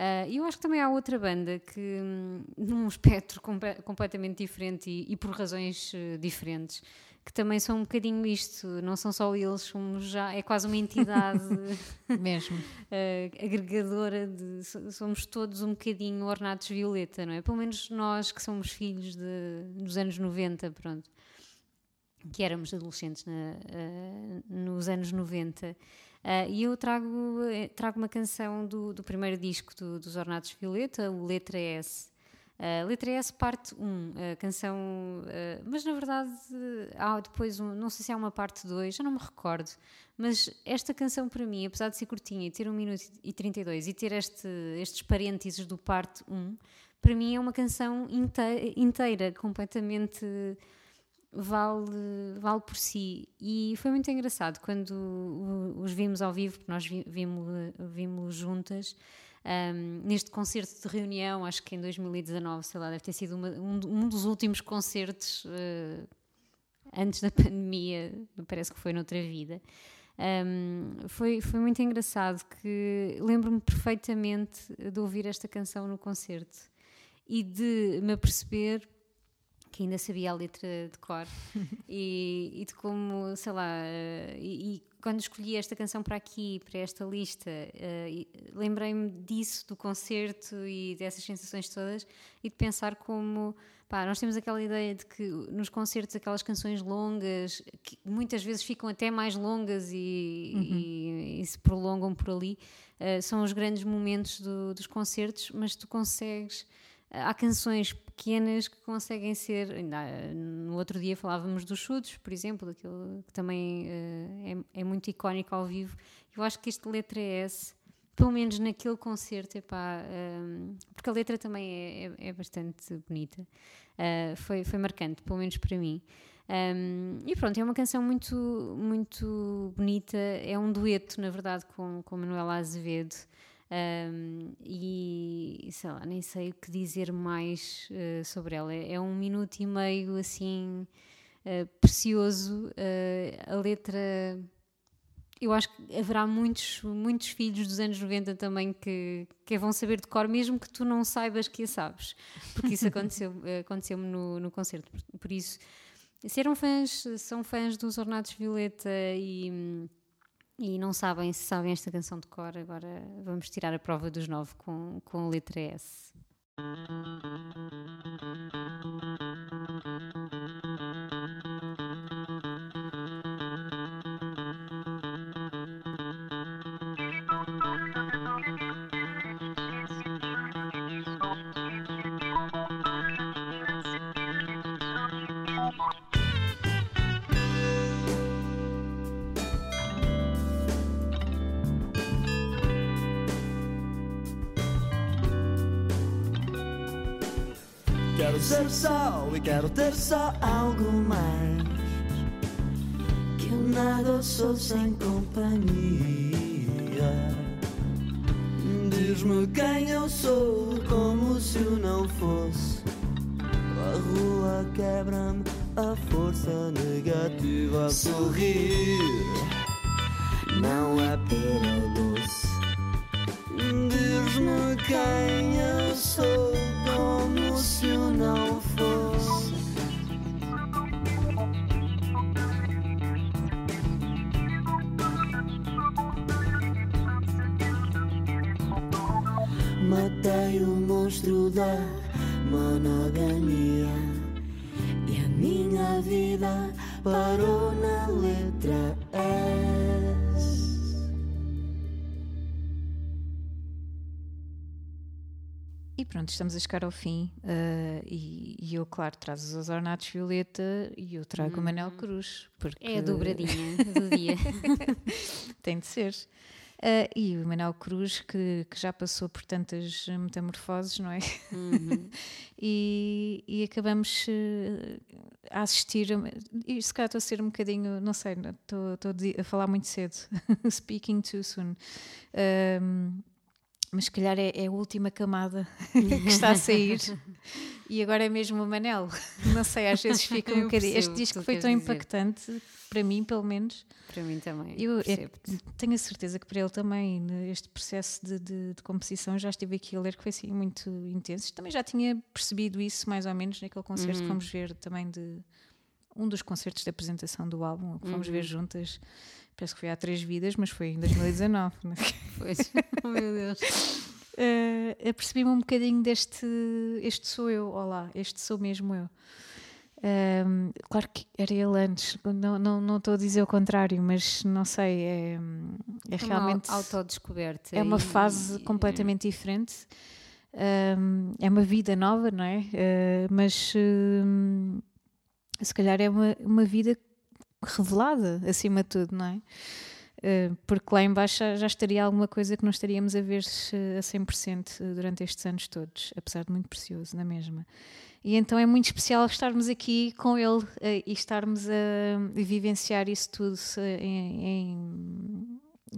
Uh, 0.03 0.29
e 0.29 0.38
eu 0.38 0.45
acho 0.45 0.57
que 0.57 0.62
também 0.62 0.81
há 0.81 0.91
outra 0.91 1.17
banda 1.17 1.61
que, 1.61 2.01
um, 2.03 2.45
num 2.59 2.88
espectro 2.88 3.41
com, 3.41 3.57
completamente 3.85 4.38
diferente 4.38 4.91
e, 4.91 5.12
e 5.12 5.17
por 5.17 5.31
razões 5.31 5.93
diferentes, 6.19 6.83
que 7.25 7.33
também 7.33 7.61
são 7.61 7.79
um 7.79 7.81
bocadinho 7.83 8.27
isto, 8.27 8.67
não 8.83 8.97
são 8.97 9.12
só 9.12 9.37
eles, 9.37 9.62
somos 9.62 10.07
já, 10.07 10.35
é 10.35 10.43
quase 10.43 10.67
uma 10.67 10.77
entidade 10.77 11.47
mesmo 12.19 12.57
uh, 12.57 13.45
agregadora 13.45 14.27
de 14.27 14.65
somos 14.93 15.25
todos 15.25 15.62
um 15.62 15.71
bocadinho 15.71 16.25
ornatos 16.27 16.69
violeta, 16.69 17.25
não 17.25 17.35
é? 17.35 17.41
Pelo 17.41 17.57
menos 17.57 17.88
nós 17.91 18.33
que 18.33 18.43
somos 18.43 18.73
filhos 18.73 19.15
de, 19.15 19.62
dos 19.77 19.97
anos 19.97 20.19
90, 20.19 20.73
pronto 20.73 21.09
que 22.31 22.43
éramos 22.43 22.73
adolescentes 22.73 23.25
na, 23.25 23.33
uh, 23.33 24.43
nos 24.49 24.88
anos 24.88 25.12
90. 25.12 25.77
Uh, 26.25 26.49
e 26.49 26.63
eu 26.63 26.77
trago, 26.77 27.43
eh, 27.51 27.69
trago 27.69 27.99
uma 27.99 28.09
canção 28.09 28.65
do, 28.65 28.95
do 28.95 29.03
primeiro 29.03 29.37
disco 29.37 29.75
do, 29.75 29.99
dos 29.99 30.15
Ornatos 30.15 30.57
Violeta, 30.61 31.11
o 31.11 31.27
Letra 31.27 31.59
S. 31.59 32.13
Uh, 32.61 32.87
Letra 32.87 33.11
S, 33.11 33.33
parte 33.33 33.75
1, 33.75 34.15
a 34.33 34.37
canção. 34.37 34.77
mas 35.65 35.85
na 35.85 35.93
verdade, 35.95 36.31
há 36.97 37.19
depois, 37.19 37.59
um, 37.59 37.75
não 37.75 37.91
sei 37.91 38.05
se 38.05 38.13
há 38.13 38.17
uma 38.17 38.31
parte 38.31 38.65
2, 38.69 38.95
já 38.95 39.03
não 39.03 39.11
me 39.11 39.19
recordo. 39.19 39.71
Mas 40.17 40.49
esta 40.65 40.95
canção, 40.95 41.29
para 41.29 41.45
mim, 41.45 41.67
apesar 41.67 41.89
de 41.89 41.97
ser 41.97 42.07
curtinha 42.07 42.47
e 42.47 42.51
ter 42.53 42.69
1 42.69 42.73
minuto 42.73 43.03
e 43.25 43.33
32 43.33 43.89
e 43.89 43.93
ter 43.93 44.13
este, 44.13 44.47
estes 44.81 45.03
parênteses 45.03 45.67
do 45.67 45.77
parte 45.77 46.23
1, 46.29 46.57
para 47.01 47.17
mim 47.17 47.35
é 47.35 47.41
uma 47.41 47.53
canção 47.53 48.07
inteira, 48.09 48.73
inteira 48.77 49.33
completamente 49.33 50.25
vale, 51.33 52.38
vale 52.38 52.61
por 52.61 52.77
si. 52.77 53.29
E 53.40 53.75
foi 53.79 53.90
muito 53.90 54.11
engraçado 54.11 54.59
quando 54.61 54.92
os 55.79 55.92
vimos 55.92 56.21
ao 56.21 56.33
vivo, 56.33 56.59
porque 56.59 56.71
nós 56.71 56.87
vimos, 56.87 57.47
vimos 57.79 58.35
juntas. 58.35 58.97
Um, 59.45 60.03
neste 60.05 60.31
concerto 60.31 60.73
de 60.81 60.97
reunião, 60.97 61.45
acho 61.45 61.62
que 61.64 61.75
em 61.75 61.81
2019, 61.81 62.64
sei 62.64 62.81
lá, 62.81 62.90
deve 62.90 63.03
ter 63.03 63.12
sido 63.12 63.35
uma, 63.35 63.49
um, 63.49 63.81
um, 63.87 64.09
dos 64.09 64.25
últimos 64.25 64.61
concertos 64.61 65.45
uh, 65.47 66.09
antes 66.97 67.21
da 67.21 67.31
pandemia, 67.31 68.12
parece 68.47 68.73
que 68.73 68.79
foi 68.79 68.92
noutra 68.92 69.21
vida. 69.21 69.61
Um, 70.47 71.09
foi, 71.09 71.40
foi 71.40 71.59
muito 71.59 71.83
engraçado 71.83 72.45
que 72.61 73.16
lembro-me 73.21 73.61
perfeitamente 73.61 74.61
de 74.79 75.01
ouvir 75.01 75.27
esta 75.27 75.49
canção 75.49 75.88
no 75.88 75.99
concerto 75.99 76.59
e 77.27 77.42
de 77.42 77.99
me 78.03 78.12
aperceber 78.12 78.88
que 79.73 79.83
ainda 79.83 79.97
sabia 79.97 80.31
a 80.31 80.35
letra 80.35 80.69
de 80.93 80.99
cor 80.99 81.27
e, 81.89 82.53
e, 82.55 82.65
de 82.65 82.75
como, 82.75 83.35
sei 83.37 83.53
lá, 83.53 83.67
uh, 83.67 84.39
e, 84.39 84.77
e, 84.77 84.83
quando 85.03 85.19
escolhi 85.19 85.57
esta 85.57 85.75
canção 85.75 86.03
para 86.03 86.15
aqui, 86.15 86.61
para 86.71 86.79
esta 86.79 87.05
lista, 87.05 87.51
uh, 87.51 88.57
lembrei-me 88.57 89.11
disso, 89.11 89.67
do 89.67 89.75
concerto 89.75 90.55
e 90.67 90.95
dessas 90.97 91.25
sensações 91.25 91.69
todas 91.69 92.07
e 92.45 92.51
de 92.51 92.55
pensar 92.55 92.97
como, 92.97 93.57
pá, 93.89 94.05
nós 94.05 94.21
temos 94.21 94.37
aquela 94.37 94.63
ideia 94.63 94.95
de 94.95 95.07
que 95.07 95.27
nos 95.51 95.69
concertos 95.71 96.15
aquelas 96.15 96.43
canções 96.43 96.83
longas, 96.83 97.63
que 97.83 97.99
muitas 98.05 98.45
vezes 98.45 98.63
ficam 98.63 98.89
até 98.89 99.11
mais 99.11 99.35
longas 99.35 99.91
e, 99.91 100.53
uhum. 100.55 101.41
e 101.41 101.47
se 101.47 101.59
prolongam 101.59 102.15
por 102.15 102.29
ali, 102.31 102.59
uh, 103.01 103.23
são 103.23 103.43
os 103.43 103.53
grandes 103.53 103.83
momentos 103.85 104.41
do, 104.41 104.75
dos 104.75 104.87
concertos, 104.87 105.51
mas 105.51 105.75
tu 105.75 105.89
consegues 105.89 106.67
há 107.12 107.35
canções 107.35 107.92
pequenas 107.92 108.68
que 108.68 108.81
conseguem 108.83 109.35
ser. 109.35 109.70
Ainda, 109.72 109.98
no 110.35 110.77
outro 110.77 110.98
dia 110.98 111.16
falávamos 111.16 111.64
dos 111.64 111.79
chutes, 111.79 112.16
por 112.16 112.33
exemplo, 112.33 112.68
daquilo 112.68 113.22
que 113.27 113.33
também 113.33 113.87
uh, 113.87 114.64
é, 114.75 114.81
é, 114.81 114.85
muito 114.85 115.09
icónico 115.09 115.55
ao 115.55 115.66
vivo. 115.66 115.96
Eu 116.37 116.42
acho 116.42 116.59
que 116.59 116.70
este 116.70 116.88
letra 116.88 117.20
S, 117.20 117.75
pelo 118.16 118.33
menos 118.33 118.59
naquele 118.59 118.96
concerto, 118.96 119.59
epá, 119.59 120.03
um, 120.03 120.75
eh, 120.75 120.87
porque 120.94 121.11
a 121.11 121.12
letra 121.12 121.37
também 121.37 121.70
é, 121.70 122.07
é, 122.07 122.29
é 122.29 122.33
bastante 122.33 122.96
bonita, 123.07 123.42
uh, 123.42 124.37
foi, 124.37 124.64
foi 124.64 124.79
marcante, 124.79 125.22
pelo 125.22 125.38
menos 125.38 125.59
para 125.59 125.77
mim. 125.77 126.01
Um, 126.48 127.18
e 127.27 127.37
pronto, 127.37 127.59
é 127.59 127.64
uma 127.64 127.75
canção 127.75 128.03
muito, 128.03 128.35
muito 128.79 129.72
bonita, 129.77 130.16
é 130.16 130.59
um 130.59 130.72
dueto, 130.72 131.20
na 131.20 131.31
verdade, 131.31 131.64
com, 131.77 132.03
com 132.03 132.16
Manuela 132.16 132.57
Azevedo. 132.57 133.14
Um, 133.73 134.55
e 134.63 135.71
sei 135.73 135.91
lá, 135.91 136.05
nem 136.05 136.21
sei 136.21 136.51
o 136.51 136.55
que 136.55 136.71
dizer 136.71 137.11
mais 137.11 137.89
uh, 137.91 138.23
sobre 138.23 138.55
ela. 138.55 138.75
É 138.75 139.01
um 139.01 139.15
minuto 139.15 139.61
e 139.61 139.67
meio 139.67 140.17
assim 140.17 140.87
uh, 141.47 141.67
precioso. 141.81 142.67
Uh, 142.69 143.51
a 143.51 143.57
letra. 143.57 144.39
Eu 145.41 145.53
acho 145.53 145.75
que 145.75 145.97
haverá 145.97 146.25
muitos, 146.25 146.83
muitos 146.83 147.29
filhos 147.29 147.67
dos 147.67 147.81
anos 147.81 148.01
90 148.01 148.37
também 148.37 148.73
que, 148.73 149.27
que 149.45 149.59
vão 149.59 149.73
saber 149.73 150.01
de 150.01 150.07
cor, 150.07 150.29
mesmo 150.29 150.57
que 150.57 150.71
tu 150.71 150.85
não 150.85 151.03
saibas 151.05 151.49
que 151.49 151.65
a 151.65 151.67
sabes, 151.67 152.15
porque 152.55 152.75
isso 152.75 152.87
aconteceu, 152.87 153.35
aconteceu-me 153.59 154.07
no, 154.07 154.39
no 154.39 154.53
concerto. 154.53 154.89
Por, 154.89 155.19
por 155.19 155.33
isso, 155.33 155.59
se 156.25 156.39
eram 156.39 156.55
fãs, 156.55 157.09
são 157.19 157.43
fãs 157.43 157.77
dos 157.77 157.99
Ornatos 157.99 158.35
Violeta 158.35 158.89
e 159.17 159.51
e 160.62 160.79
não 160.79 160.92
sabem 160.92 161.33
se 161.33 161.42
sabem 161.42 161.72
esta 161.72 161.90
canção 161.90 162.20
de 162.20 162.29
cor, 162.29 162.57
agora 162.57 163.03
vamos 163.25 163.51
tirar 163.51 163.75
a 163.75 163.81
prova 163.81 164.09
dos 164.09 164.29
nove 164.29 164.55
com, 164.57 165.01
com 165.05 165.27
a 165.27 165.29
letra 165.29 165.61
S. 165.61 166.12
ser 198.42 198.68
só 198.68 199.28
e 199.33 199.40
quero 199.40 199.68
ter 199.68 199.94
só 199.94 200.35
algo 200.40 200.90
mais 200.92 201.62
Que 203.38 203.55
nada 203.55 204.20
sou 204.22 204.57
sem 204.57 204.92
companhia. 204.94 206.33
Diz-me 208.90 209.46
quem 209.48 209.90
eu 209.90 210.09
sou 210.09 210.74
como 210.88 211.40
se 211.40 211.59
eu 211.59 211.78
não 211.78 212.09
fosse. 212.09 212.83
A 213.40 213.96
rua 213.98 214.66
quebra-me 214.74 215.44
a 215.76 215.96
força 216.11 216.70
negativa 216.72 217.87
a 217.87 217.90
sorrir 217.90 219.32
Matei 239.92 240.59
o 240.62 240.68
monstro 240.68 241.50
da 241.50 241.76
monogamia 242.50 243.92
e 245.07 245.22
a 245.22 245.28
minha 245.28 246.00
vida 246.00 246.72
parou 247.05 247.72
na 247.72 248.07
letra 248.07 248.96
S. 249.12 250.62
E 255.98 256.07
pronto, 256.07 256.31
estamos 256.31 256.57
a 256.57 256.59
chegar 256.59 256.85
ao 256.85 256.90
fim. 256.90 257.31
Uh, 257.44 258.02
e, 258.07 258.57
e, 258.62 258.74
eu, 258.74 258.87
claro, 258.87 259.14
trago 259.18 259.38
os 259.38 259.68
ornatos 259.68 260.09
violeta 260.09 260.90
e 260.96 261.16
eu 261.16 261.26
trago 261.26 261.59
hum. 261.59 261.61
o 261.61 261.64
Manel 261.64 261.90
Cruz. 261.90 262.48
Porque... 262.59 262.83
É 262.83 262.96
a 262.96 263.02
dobradinha 263.02 263.76
do 263.76 264.16
dia. 264.16 264.37
Tem 265.61 265.78
de 265.78 265.87
ser. 265.87 266.14
Uh, 266.83 267.07
e 267.14 267.37
o 267.37 267.47
Manuel 267.47 267.73
Cruz, 267.75 268.23
que, 268.23 268.66
que, 268.68 268.77
já 268.77 268.92
passou 268.92 269.29
por 269.29 269.45
tantas 269.45 270.09
metamorfoses, 270.09 270.99
não 270.99 271.12
é? 271.12 271.21
Uhum. 271.53 272.11
e, 272.61 273.45
e, 273.47 273.62
acabamos 273.62 274.27
uh, 274.27 275.01
a 275.49 275.62
assistir, 275.62 276.09
e 276.66 276.83
se 276.83 276.92
calhar 276.92 277.07
estou 277.07 277.18
a 277.18 277.21
ser 277.21 277.40
um 277.40 277.47
bocadinho, 277.47 278.01
não 278.01 278.12
sei, 278.12 278.33
estou, 278.33 278.95
estou 278.95 279.12
a 279.38 279.45
falar 279.45 279.68
muito 279.68 279.87
cedo, 279.87 280.14
speaking 280.68 281.21
too 281.21 281.45
soon. 281.45 281.77
Um, 282.83 283.23
mas 283.92 284.07
se 284.07 284.11
calhar 284.11 284.38
é, 284.38 284.50
é, 284.55 284.66
a 284.66 284.70
última 284.70 285.11
camada 285.11 285.68
que 285.92 286.28
está 286.28 286.50
a 286.50 286.55
sair 286.55 286.98
e 287.90 288.02
agora 288.02 288.24
é 288.24 288.28
mesmo 288.28 288.62
o 288.62 288.66
Manel. 288.66 289.07
Não 289.55 289.62
sei, 289.62 289.90
às 289.90 290.02
vezes 290.02 290.24
fica 290.24 290.52
um 290.57 290.62
bocadinho. 290.62 290.96
Este 290.96 291.12
disco 291.12 291.42
foi 291.42 291.59
tão 291.59 291.70
dizer. 291.70 291.92
impactante, 291.92 292.62
para 292.88 293.05
mim, 293.05 293.22
pelo 293.22 293.42
menos. 293.42 293.85
Para 294.09 294.22
mim 294.22 294.40
também. 294.40 294.81
Eu 294.81 295.00
é, 295.00 295.28
tenho 295.76 295.92
a 295.92 295.98
certeza 295.98 296.38
que 296.38 296.46
para 296.46 296.61
ele 296.61 296.70
também, 296.70 297.26
este 297.50 297.68
processo 297.68 298.24
de, 298.24 298.38
de, 298.38 298.74
de, 298.74 298.83
composição, 298.83 299.38
já 299.38 299.50
estive 299.50 299.76
aqui 299.76 299.94
a 299.94 300.00
ler 300.00 300.16
que 300.16 300.22
foi 300.22 300.31
assim 300.31 300.50
muito 300.50 300.88
intenso. 301.09 301.52
Também 301.52 301.70
já 301.70 301.83
tinha 301.83 302.16
percebido 302.33 302.81
isso, 302.81 303.11
mais 303.11 303.26
ou 303.26 303.35
menos, 303.35 303.61
naquele 303.61 303.85
concerto 303.85 304.20
uhum. 304.20 304.22
que 304.22 304.28
fomos 304.28 304.48
ver 304.48 304.74
também 304.76 305.11
de 305.11 305.38
um 306.16 306.26
dos 306.26 306.40
concertos 306.40 306.83
de 306.83 306.88
apresentação 306.88 307.46
do 307.46 307.62
álbum, 307.62 307.98
que 307.98 308.09
fomos 308.09 308.26
uhum. 308.26 308.33
ver 308.33 308.42
juntas 308.42 308.98
Parece 309.62 309.75
que 309.75 309.81
foi 309.81 309.90
há 309.90 309.96
três 309.96 310.20
vidas, 310.20 310.57
mas 310.57 310.70
foi 310.70 310.88
em 310.88 310.98
2019. 310.98 311.77
Né? 311.85 311.94
Pois, 312.37 312.72
oh 313.05 313.09
meu 313.09 313.33
Deus. 313.33 313.61
Uh, 314.33 315.09
apercebi-me 315.09 315.51
um 315.51 315.59
bocadinho 315.61 316.03
deste 316.03 316.44
este 317.01 317.29
sou 317.29 317.48
eu, 317.48 317.68
olá, 317.68 318.11
este 318.12 318.40
sou 318.40 318.59
mesmo 318.59 318.92
eu. 318.92 319.09
Um, 320.03 320.72
claro 320.90 321.09
que 321.14 321.29
era 321.38 321.55
ele 321.55 321.79
antes, 321.79 322.18
não, 322.25 322.59
não, 322.59 322.81
não 322.81 322.96
estou 322.96 323.14
a 323.14 323.16
dizer 323.16 323.40
o 323.40 323.46
contrário, 323.46 324.03
mas 324.03 324.42
não 324.42 324.64
sei, 324.64 325.03
é, 325.03 325.38
é, 326.11 326.16
realmente. 326.16 326.68
Uma 326.68 326.79
autodescoberta. 326.79 327.77
É 327.77 327.83
uma 327.85 328.01
fase 328.01 328.57
e, 328.57 328.64
completamente 328.64 329.29
diferente, 329.29 329.87
um, 330.98 331.35
é 331.38 331.48
uma 331.48 331.62
vida 331.62 331.94
nova, 331.94 332.33
não 332.33 332.42
é? 332.42 332.59
Uh, 332.59 333.29
mas 333.31 333.72
uh, 333.77 334.83
se 335.61 335.72
calhar 335.72 336.01
é 336.01 336.11
uma, 336.11 336.37
uma 336.40 336.64
vida 336.64 336.98
revelada, 337.62 338.40
acima 338.46 338.83
de 338.83 338.88
tudo, 338.88 339.16
não 339.16 339.27
é? 339.27 339.40
Uh, 340.22 340.57
porque 340.66 340.94
lá 340.94 341.03
embaixo 341.03 341.38
já, 341.57 341.66
estaria 341.66 342.05
alguma 342.05 342.29
coisa 342.29 342.57
que 342.57 342.62
não 342.62 342.70
estaríamos 342.70 343.16
a 343.16 343.20
ver 343.20 343.42
a 343.98 344.01
100% 344.01 344.94
durante 344.94 345.25
estes 345.25 345.44
anos 345.46 345.66
todos, 345.66 346.12
apesar 346.16 346.44
de 346.44 346.53
muito 346.53 346.68
precioso, 346.68 347.16
na 347.16 347.25
mesma. 347.25 347.66
E 348.25 348.37
então 348.37 348.57
é 348.57 348.64
muito 348.64 348.85
especial 348.85 349.27
estarmos 349.27 349.68
aqui 349.68 350.12
com 350.12 350.38
ele 350.38 350.62
uh, 350.62 350.68
e 351.05 351.12
estarmos 351.12 351.68
a, 351.68 351.72
vivenciar 352.33 353.09
isso 353.09 353.31
tudo 353.31 353.57
em, 353.98 354.46
em, 354.46 355.52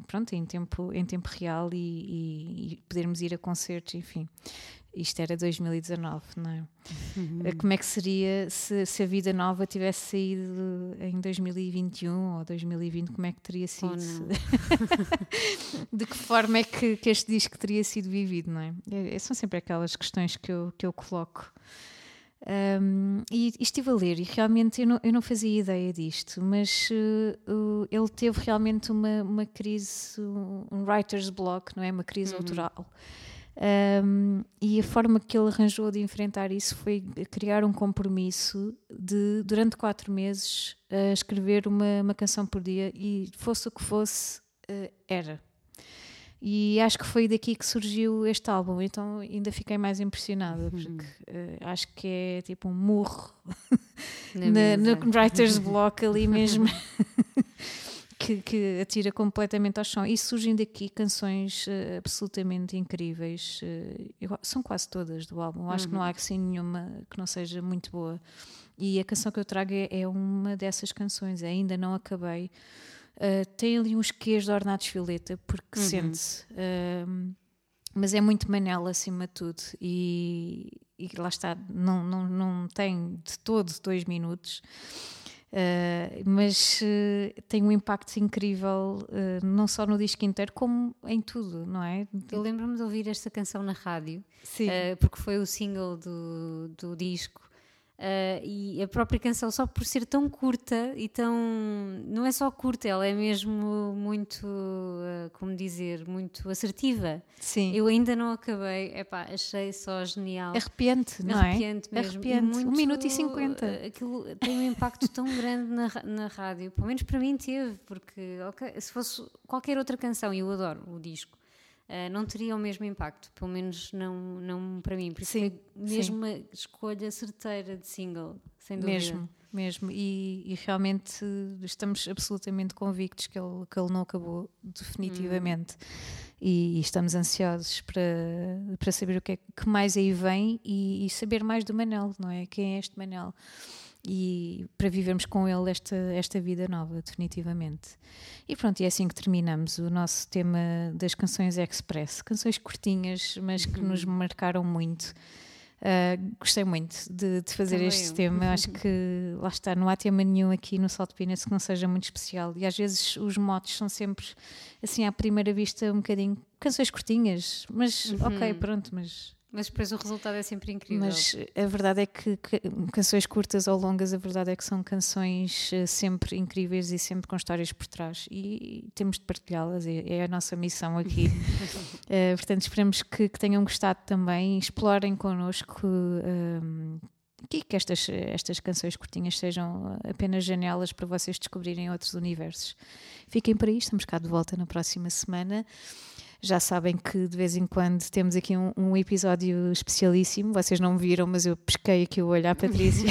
pronto, 0.06 0.32
em, 0.34 0.44
tempo, 0.44 0.92
em 0.92 1.04
tempo 1.04 1.28
real 1.28 1.70
e, 1.72 1.76
e, 1.76 2.72
e 2.72 2.76
podermos 2.88 3.20
ir 3.20 3.34
a 3.34 3.38
concertos, 3.38 3.94
enfim. 3.94 4.28
Isto 4.96 5.20
era 5.20 5.36
2019, 5.36 6.24
não 6.36 6.50
é? 6.50 6.64
Uhum. 7.16 7.40
Como 7.58 7.72
é 7.72 7.76
que 7.76 7.84
seria 7.84 8.48
se, 8.48 8.86
se, 8.86 9.02
a 9.02 9.06
vida 9.06 9.32
nova 9.32 9.66
tivesse 9.66 10.10
saído 10.10 10.96
em 11.00 11.20
2021 11.20 12.38
ou 12.38 12.44
2020? 12.44 13.10
Como 13.10 13.26
é 13.26 13.32
que 13.32 13.40
teria 13.40 13.66
sido? 13.66 13.92
Oh, 13.92 14.26
de 15.96 16.06
que 16.06 16.16
forma 16.16 16.58
é 16.58 16.64
que, 16.64 16.96
que, 16.96 17.10
este 17.10 17.32
disco 17.32 17.58
teria 17.58 17.82
sido 17.82 18.08
vivido, 18.08 18.52
não 18.52 18.60
é? 18.60 18.72
é? 18.90 19.18
São 19.18 19.34
sempre 19.34 19.58
aquelas 19.58 19.96
questões 19.96 20.36
que 20.36 20.52
eu, 20.52 20.72
que 20.78 20.86
eu 20.86 20.92
coloco. 20.92 21.52
Um, 22.46 23.22
e, 23.32 23.48
e, 23.48 23.62
estive 23.62 23.88
a 23.88 23.94
ler 23.94 24.20
e 24.20 24.22
realmente 24.22 24.82
eu 24.82 24.86
não, 24.86 25.00
eu 25.02 25.12
não 25.12 25.22
fazia 25.22 25.60
ideia 25.60 25.90
disto, 25.92 26.42
mas 26.42 26.90
uh, 26.90 27.88
ele 27.90 28.08
teve 28.08 28.38
realmente 28.40 28.92
uma, 28.92 29.22
uma 29.22 29.46
crise, 29.46 30.20
um 30.20 30.84
writer's 30.84 31.30
block, 31.30 31.74
não 31.74 31.82
é? 31.82 31.90
Uma 31.90 32.04
crise 32.04 32.32
uhum. 32.32 32.40
autoral. 32.40 32.86
Um, 34.04 34.42
e 34.60 34.80
a 34.80 34.82
forma 34.82 35.20
que 35.20 35.38
ele 35.38 35.48
arranjou 35.48 35.90
de 35.90 36.00
enfrentar 36.00 36.50
isso 36.50 36.74
foi 36.74 37.00
criar 37.30 37.64
um 37.64 37.72
compromisso 37.72 38.76
de, 38.90 39.42
durante 39.44 39.76
quatro 39.76 40.12
meses, 40.12 40.76
uh, 40.90 41.12
escrever 41.12 41.68
uma, 41.68 42.02
uma, 42.02 42.14
canção 42.14 42.44
por 42.44 42.60
dia 42.60 42.90
e, 42.94 43.30
fosse 43.38 43.68
o 43.68 43.70
que 43.70 43.82
fosse, 43.82 44.40
uh, 44.68 44.92
era. 45.06 45.40
E 46.46 46.78
acho 46.78 46.98
que 46.98 47.06
foi 47.06 47.26
daqui 47.26 47.54
que 47.54 47.64
surgiu 47.64 48.26
este 48.26 48.50
álbum, 48.50 48.78
então 48.82 49.20
ainda 49.20 49.50
fiquei 49.50 49.78
mais 49.78 49.98
impressionada, 49.98 50.64
uhum. 50.64 50.70
porque 50.70 51.06
uh, 51.30 51.56
acho 51.62 51.88
que 51.94 52.06
é 52.06 52.42
tipo 52.42 52.68
um 52.68 52.74
murro 52.74 53.32
na, 54.36 54.76
no 54.76 55.10
writer's 55.10 55.56
block 55.56 56.04
ali 56.04 56.28
mesmo. 56.28 56.66
que, 58.18 58.42
que, 58.42 58.78
atira 58.82 59.10
completamente 59.10 59.78
ao 59.78 59.84
chão. 59.84 60.04
E 60.04 60.18
surgem 60.18 60.54
daqui 60.54 60.90
canções 60.90 61.66
uh, 61.66 61.96
absolutamente 61.96 62.76
incríveis. 62.76 63.62
Uh, 63.62 64.38
são 64.42 64.62
quase 64.62 64.86
todas 64.86 65.24
do 65.24 65.40
álbum. 65.40 65.70
Acho 65.70 65.86
uhum. 65.86 65.92
que 65.92 65.94
não 65.94 66.02
há 66.02 66.08
uhum. 66.08 66.12
assim 66.14 66.38
nenhuma 66.38 66.92
que 67.10 67.16
não 67.16 67.26
seja 67.26 67.62
muito 67.62 67.90
boa. 67.90 68.20
E 68.76 69.00
a 69.00 69.04
canção 69.04 69.32
que 69.32 69.40
eu 69.40 69.46
trago 69.46 69.72
é, 69.72 69.88
é 69.90 70.06
uma 70.06 70.58
dessas 70.58 70.92
canções. 70.92 71.42
Ainda 71.42 71.78
não 71.78 71.94
acabei. 71.94 72.50
Uh, 73.16 73.46
tem 73.56 73.78
ali 73.78 73.96
uns 73.96 74.10
quês 74.10 74.44
de 74.44 74.50
Ornatos 74.50 74.88
Violeta, 74.88 75.38
porque 75.46 75.78
uhum. 75.78 75.84
sente-se. 75.84 76.44
mas 77.94 78.12
é 78.12 78.20
muito 78.20 78.50
Manela 78.50 78.90
acima 78.90 79.26
de 79.26 79.32
tudo. 79.34 79.62
E, 79.80 80.72
e 80.98 81.10
lá 81.16 81.28
está, 81.28 81.56
não, 81.68 82.04
não, 82.04 82.28
não 82.28 82.68
tem 82.68 83.20
de 83.24 83.38
todo 83.38 83.72
dois 83.82 84.04
minutos. 84.04 84.62
Uh, 85.54 86.28
mas 86.28 86.80
uh, 86.82 87.42
tem 87.46 87.62
um 87.62 87.70
impacto 87.70 88.16
incrível, 88.16 88.98
uh, 89.02 89.46
não 89.46 89.68
só 89.68 89.86
no 89.86 89.96
disco 89.96 90.24
inteiro, 90.24 90.52
como 90.52 90.92
em 91.06 91.20
tudo, 91.20 91.64
não 91.64 91.80
é? 91.80 92.08
Eu 92.32 92.40
lembro-me 92.40 92.74
de 92.74 92.82
ouvir 92.82 93.06
esta 93.06 93.30
canção 93.30 93.62
na 93.62 93.72
rádio, 93.72 94.24
porque 94.98 95.16
foi 95.16 95.38
o 95.38 95.46
single 95.46 95.96
do, 95.96 96.72
do 96.76 96.96
disco. 96.96 97.43
Uh, 97.96 98.42
e 98.42 98.82
a 98.82 98.88
própria 98.88 99.20
canção, 99.20 99.52
só 99.52 99.68
por 99.68 99.84
ser 99.84 100.04
tão 100.04 100.28
curta 100.28 100.92
e 100.96 101.08
tão. 101.08 101.32
Não 102.06 102.26
é 102.26 102.32
só 102.32 102.50
curta, 102.50 102.88
ela 102.88 103.06
é 103.06 103.12
mesmo 103.12 103.94
muito, 103.96 104.44
uh, 104.44 105.30
como 105.34 105.54
dizer, 105.54 106.06
muito 106.06 106.50
assertiva. 106.50 107.22
Sim. 107.40 107.72
Eu 107.72 107.86
ainda 107.86 108.16
não 108.16 108.32
acabei, 108.32 108.92
epá, 108.96 109.28
achei 109.32 109.72
só 109.72 110.04
genial. 110.04 110.56
Arrepiante, 110.56 111.24
não 111.24 111.38
Arrepiante 111.38 111.88
é? 111.92 111.94
Mesmo. 111.94 112.10
Arrepiante 112.10 112.56
mesmo. 112.56 112.70
Um 112.70 112.76
minuto 112.76 113.06
e 113.06 113.10
cinquenta. 113.10 113.64
Uh, 113.64 113.86
aquilo 113.86 114.36
tem 114.36 114.58
um 114.58 114.62
impacto 114.62 115.08
tão 115.08 115.24
grande 115.24 115.70
na, 115.70 115.88
na 116.02 116.26
rádio, 116.26 116.72
pelo 116.72 116.88
menos 116.88 117.04
para 117.04 117.20
mim 117.20 117.36
teve, 117.36 117.78
porque 117.86 118.38
okay, 118.48 118.80
se 118.80 118.90
fosse 118.90 119.24
qualquer 119.46 119.78
outra 119.78 119.96
canção, 119.96 120.34
e 120.34 120.40
eu 120.40 120.50
adoro 120.50 120.82
o 120.88 120.98
disco 120.98 121.38
uh, 121.88 122.10
não 122.10 122.24
teria 122.24 122.54
o 122.54 122.58
mesmo 122.58 122.84
impacto, 122.84 123.30
pelo 123.32 123.50
menos 123.50 123.92
não, 123.92 124.40
não 124.40 124.80
para 124.82 124.96
mim. 124.96 125.12
Por 125.12 125.22
isso 125.22 125.32
sim, 125.32 125.58
mesmo 125.74 126.16
uma 126.16 126.30
escolha 126.52 127.10
certeira 127.10 127.76
de 127.76 127.86
single, 127.86 128.40
sem 128.58 128.78
dúvida. 128.78 128.92
Mesmo, 128.92 129.28
mesmo. 129.52 129.90
E, 129.90 130.42
e, 130.52 130.54
realmente 130.66 131.24
estamos 131.62 132.06
absolutamente 132.08 132.74
convictos 132.74 133.26
que 133.26 133.38
ele, 133.38 133.66
que 133.70 133.78
ele 133.78 133.92
não 133.92 134.02
acabou 134.02 134.50
definitivamente. 134.62 135.74
Hum. 135.74 136.24
E, 136.40 136.76
e, 136.78 136.80
estamos 136.80 137.14
ansiosos 137.14 137.80
para, 137.80 138.02
para 138.78 138.92
saber 138.92 139.16
o 139.16 139.22
que 139.22 139.32
é 139.32 139.36
que 139.36 139.68
mais 139.68 139.96
aí 139.96 140.12
vem 140.12 140.60
e, 140.64 141.06
e 141.06 141.10
saber 141.10 141.42
mais 141.42 141.64
do 141.64 141.72
Manel, 141.72 142.14
não 142.18 142.30
é? 142.30 142.44
Quem 142.46 142.76
é 142.76 142.78
este 142.78 142.98
Manel? 142.98 143.34
E 144.06 144.66
para 144.76 144.88
vivermos 144.88 145.24
com 145.24 145.48
ele 145.48 145.70
esta, 145.70 145.96
esta 145.96 146.40
vida 146.40 146.68
nova, 146.68 147.00
definitivamente. 147.00 147.90
E 148.46 148.54
pronto, 148.54 148.80
e 148.80 148.84
é 148.84 148.86
assim 148.86 149.08
que 149.08 149.14
terminamos 149.14 149.78
o 149.78 149.88
nosso 149.88 150.28
tema 150.28 150.58
das 150.94 151.14
canções 151.14 151.56
Express. 151.56 152.20
Canções 152.20 152.58
curtinhas, 152.58 153.38
mas 153.42 153.64
que 153.64 153.80
uhum. 153.80 153.88
nos 153.88 154.04
marcaram 154.04 154.62
muito. 154.62 155.14
Uh, 155.80 156.34
gostei 156.38 156.64
muito 156.64 156.96
de, 157.10 157.42
de 157.42 157.52
fazer 157.52 157.76
Também 157.76 157.88
este 157.88 158.10
eu. 158.10 158.14
tema. 158.14 158.52
Acho 158.52 158.70
que 158.72 159.34
lá 159.38 159.48
está, 159.48 159.74
não 159.74 159.88
há 159.88 159.96
tema 159.96 160.22
nenhum 160.22 160.50
aqui 160.50 160.78
no 160.78 160.88
Salto 160.88 161.14
Peanuts 161.14 161.44
que 161.44 161.50
não 161.50 161.58
seja 161.58 161.88
muito 161.88 162.04
especial. 162.04 162.52
E 162.56 162.66
às 162.66 162.76
vezes 162.76 163.16
os 163.16 163.38
motos 163.38 163.74
são 163.74 163.88
sempre, 163.88 164.26
assim, 164.82 165.06
à 165.06 165.12
primeira 165.12 165.52
vista, 165.52 165.90
um 165.90 165.96
bocadinho 165.96 166.36
canções 166.60 166.90
curtinhas, 166.90 167.66
mas 167.70 168.10
uhum. 168.12 168.26
ok, 168.26 168.54
pronto, 168.54 168.90
mas 168.94 169.34
mas 169.54 169.66
depois 169.68 169.92
o 169.92 169.96
resultado 169.96 170.34
é 170.34 170.42
sempre 170.42 170.72
incrível. 170.72 171.06
Mas 171.06 171.36
a 171.54 171.66
verdade 171.66 172.00
é 172.02 172.06
que, 172.06 172.36
que, 172.36 172.60
canções 172.92 173.24
curtas 173.24 173.68
ou 173.68 173.78
longas, 173.78 174.12
a 174.12 174.16
verdade 174.16 174.50
é 174.50 174.56
que 174.56 174.64
são 174.64 174.82
canções 174.82 175.72
eh, 175.72 175.86
sempre 175.86 176.36
incríveis 176.36 176.90
e 176.90 176.98
sempre 176.98 177.28
com 177.28 177.36
histórias 177.36 177.72
por 177.72 177.86
trás. 177.86 178.26
E 178.32 178.88
temos 178.96 179.16
de 179.16 179.22
partilhá-las, 179.22 179.86
é, 179.86 180.02
é, 180.08 180.24
a 180.24 180.28
nossa 180.28 180.56
missão 180.56 180.98
aqui. 180.98 181.28
uh, 181.28 182.34
portanto, 182.36 182.62
esperamos 182.62 183.04
que, 183.04 183.28
que, 183.28 183.38
tenham 183.38 183.62
gostado 183.62 184.00
também. 184.04 184.58
Explorem 184.58 185.14
connosco. 185.14 185.86
Um, 185.86 186.98
ehm, 186.98 187.08
que 187.48 187.76
estas, 187.76 188.08
estas 188.08 188.58
canções 188.58 188.96
curtinhas 188.96 189.38
sejam 189.38 189.98
apenas 190.02 190.44
janelas 190.44 190.92
para 190.92 191.06
vocês 191.06 191.38
descobrirem 191.38 191.90
outros 191.90 192.14
universos. 192.14 192.74
Fiquem 193.28 193.54
por 193.54 193.68
aí, 193.68 193.78
estamos 193.78 194.04
cá 194.04 194.18
de 194.18 194.28
volta 194.28 194.56
na 194.56 194.66
próxima 194.66 195.10
semana. 195.10 195.64
Já 196.44 196.60
sabem 196.60 196.94
que 196.94 197.26
de 197.26 197.36
vez 197.38 197.56
em 197.56 197.66
quando 197.66 198.02
temos 198.10 198.36
aqui 198.36 198.54
um, 198.54 198.70
um 198.76 198.94
episódio 198.94 199.72
especialíssimo. 199.72 200.52
Vocês 200.52 200.78
não 200.78 200.98
viram, 200.98 201.26
mas 201.26 201.46
eu 201.46 201.56
pesquei 201.56 202.02
aqui 202.02 202.20
o 202.20 202.26
olho 202.26 202.46
à 202.50 202.54
Patrícia. 202.54 203.08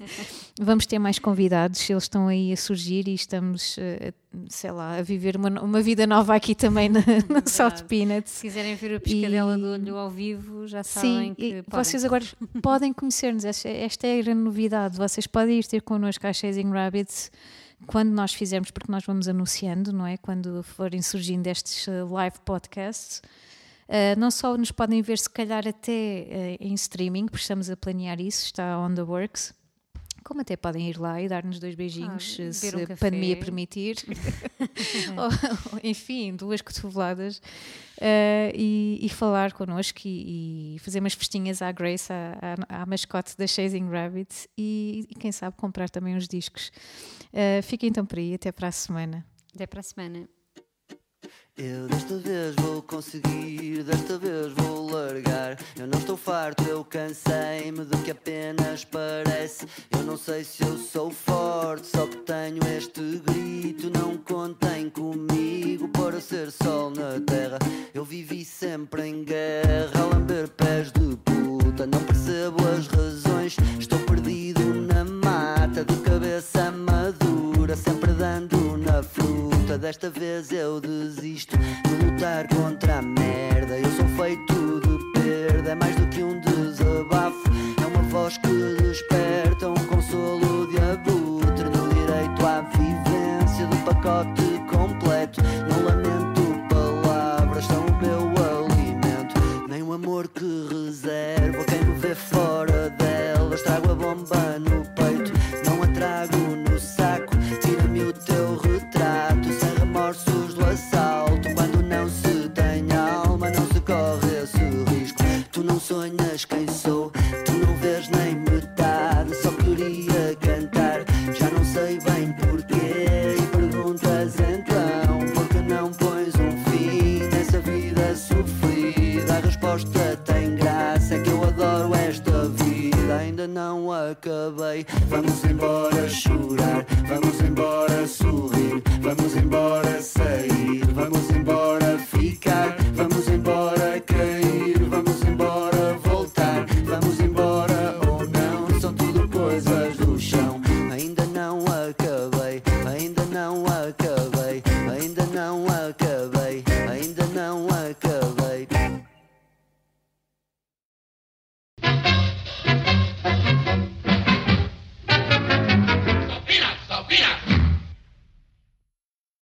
Vamos 0.60 0.84
ter 0.84 0.98
mais 0.98 1.18
convidados, 1.18 1.88
eles 1.88 2.02
estão 2.04 2.28
aí 2.28 2.52
a 2.52 2.56
surgir 2.56 3.08
e 3.08 3.14
estamos, 3.14 3.76
eh, 3.78 4.12
sei 4.48 4.70
lá, 4.70 4.96
a 4.98 5.02
viver 5.02 5.36
uma, 5.36 5.48
uma 5.62 5.80
vida 5.80 6.06
nova 6.06 6.34
aqui 6.34 6.54
também 6.54 6.88
na, 6.90 7.00
na 7.28 7.42
Salt 7.46 7.82
Peanuts. 7.84 8.32
Se 8.32 8.42
quiserem 8.42 8.74
ver 8.74 8.96
a 8.96 9.00
piscadela 9.00 9.56
E- 9.56 9.60
do 9.60 9.66
olho 9.72 9.96
ao 9.96 10.10
vivo, 10.10 10.66
já 10.66 10.82
sabem 10.82 11.28
Sim, 11.30 11.34
que 11.34 11.62
podem. 11.62 11.84
vocês 11.84 12.04
agora 12.04 12.24
podem 12.62 12.92
conhecer-nos. 12.92 13.44
Esta, 13.46 13.68
esta 13.70 14.06
é 14.06 14.18
a 14.20 14.22
grande 14.22 14.40
novidade. 14.42 14.96
Vocês 14.98 15.26
podem 15.26 15.58
ir 15.58 15.64
ter 15.66 15.80
connosco 15.82 16.26
à 16.26 16.32
Chasing 16.32 16.70
Rabbits 16.70 17.30
quando 17.86 18.10
nós 18.10 18.32
fizermos, 18.32 18.70
porque 18.70 18.90
nós 18.90 19.04
vamos 19.04 19.28
anunciando, 19.28 19.92
não 19.92 20.06
é? 20.06 20.16
Quando 20.16 20.62
forem 20.62 21.02
surgindo 21.02 21.46
estes 21.46 21.86
eh, 21.88 22.02
live 22.02 22.36
podcasts. 22.44 23.20
Uh, 23.88 24.18
não 24.18 24.32
só 24.32 24.56
nos 24.56 24.72
podem 24.72 25.00
ver, 25.00 25.16
se 25.16 25.30
calhar 25.30 25.66
até 25.66 25.92
eh, 25.92 26.56
em 26.58 26.74
streaming, 26.74 27.26
porque 27.26 27.42
estamos 27.42 27.70
a 27.70 27.76
planear 27.76 28.20
isso, 28.20 28.46
está 28.46 28.78
on 28.78 28.94
the 28.94 29.02
works. 29.02 29.54
Como 30.26 30.40
até 30.40 30.56
podem 30.56 30.90
ir 30.90 30.98
lá 30.98 31.22
e 31.22 31.28
dar-nos 31.28 31.60
dois 31.60 31.76
beijinhos, 31.76 32.36
Ah, 32.40 32.52
se 32.52 32.74
um 32.74 32.82
a 32.82 32.96
pandemia 32.96 33.36
permitir. 33.36 33.94
Ou, 35.16 35.78
enfim, 35.84 36.34
duas 36.34 36.60
cotoveladas. 36.60 37.40
eh, 38.00 38.50
e, 38.54 38.98
e 39.02 39.08
falar 39.08 39.52
connosco 39.52 40.00
e, 40.04 40.74
e 40.74 40.78
fazer 40.80 40.98
umas 40.98 41.14
festinhas 41.14 41.62
à 41.62 41.70
Grace, 41.70 42.12
à, 42.12 42.56
à- 42.68 42.82
à 42.82 42.86
mascote 42.86 43.36
da 43.36 43.46
Chasing 43.46 43.88
Rabbit 43.88 44.48
e, 44.58 45.06
e 45.08 45.14
quem 45.14 45.30
sabe 45.30 45.56
comprar 45.56 45.88
também 45.88 46.16
uns 46.16 46.26
discos. 46.26 46.72
Eh, 47.32 47.62
fiquem 47.62 47.88
então 47.88 48.04
por 48.04 48.18
aí, 48.18 48.34
até 48.34 48.50
para 48.50 48.66
a 48.68 48.72
semana. 48.72 49.24
Até 49.54 49.64
para 49.66 49.78
a 49.80 49.82
semana. 49.84 50.28
Eu 51.58 51.88
desta 51.88 52.18
vez 52.18 52.54
vou 52.56 52.82
conseguir, 52.82 53.82
desta 53.82 54.18
vez 54.18 54.52
vou 54.52 54.90
largar. 54.90 55.58
Eu 55.74 55.86
não 55.86 55.98
estou 55.98 56.14
farto, 56.14 56.62
eu 56.64 56.84
cansei-me 56.84 57.82
do 57.82 57.96
que 58.02 58.10
apenas 58.10 58.84
parece. 58.84 59.66
Eu 59.90 60.02
não 60.02 60.18
sei 60.18 60.44
se 60.44 60.62
eu 60.62 60.76
sou 60.76 61.10
forte, 61.10 61.86
só 61.86 62.06
que 62.06 62.18
tenho 62.18 62.58
este 62.76 63.00
grito. 63.20 63.88
Não 63.88 64.18
contem 64.18 64.90
comigo 64.90 65.88
para 65.88 66.20
ser 66.20 66.50
sol 66.50 66.90
na 66.90 67.18
terra. 67.26 67.58
Eu 67.94 68.04
vivi 68.04 68.44
sempre 68.44 69.08
em 69.08 69.24
guerra, 69.24 69.98
a 69.98 70.14
lamber 70.14 70.50
pés 70.50 70.90
Desta 79.86 80.10
vez 80.10 80.50
eu 80.50 80.80
desisto 80.80 81.56
de 81.56 82.04
lutar 82.04 82.48
contra 82.48 82.98
a 82.98 83.02
merda. 83.02 83.45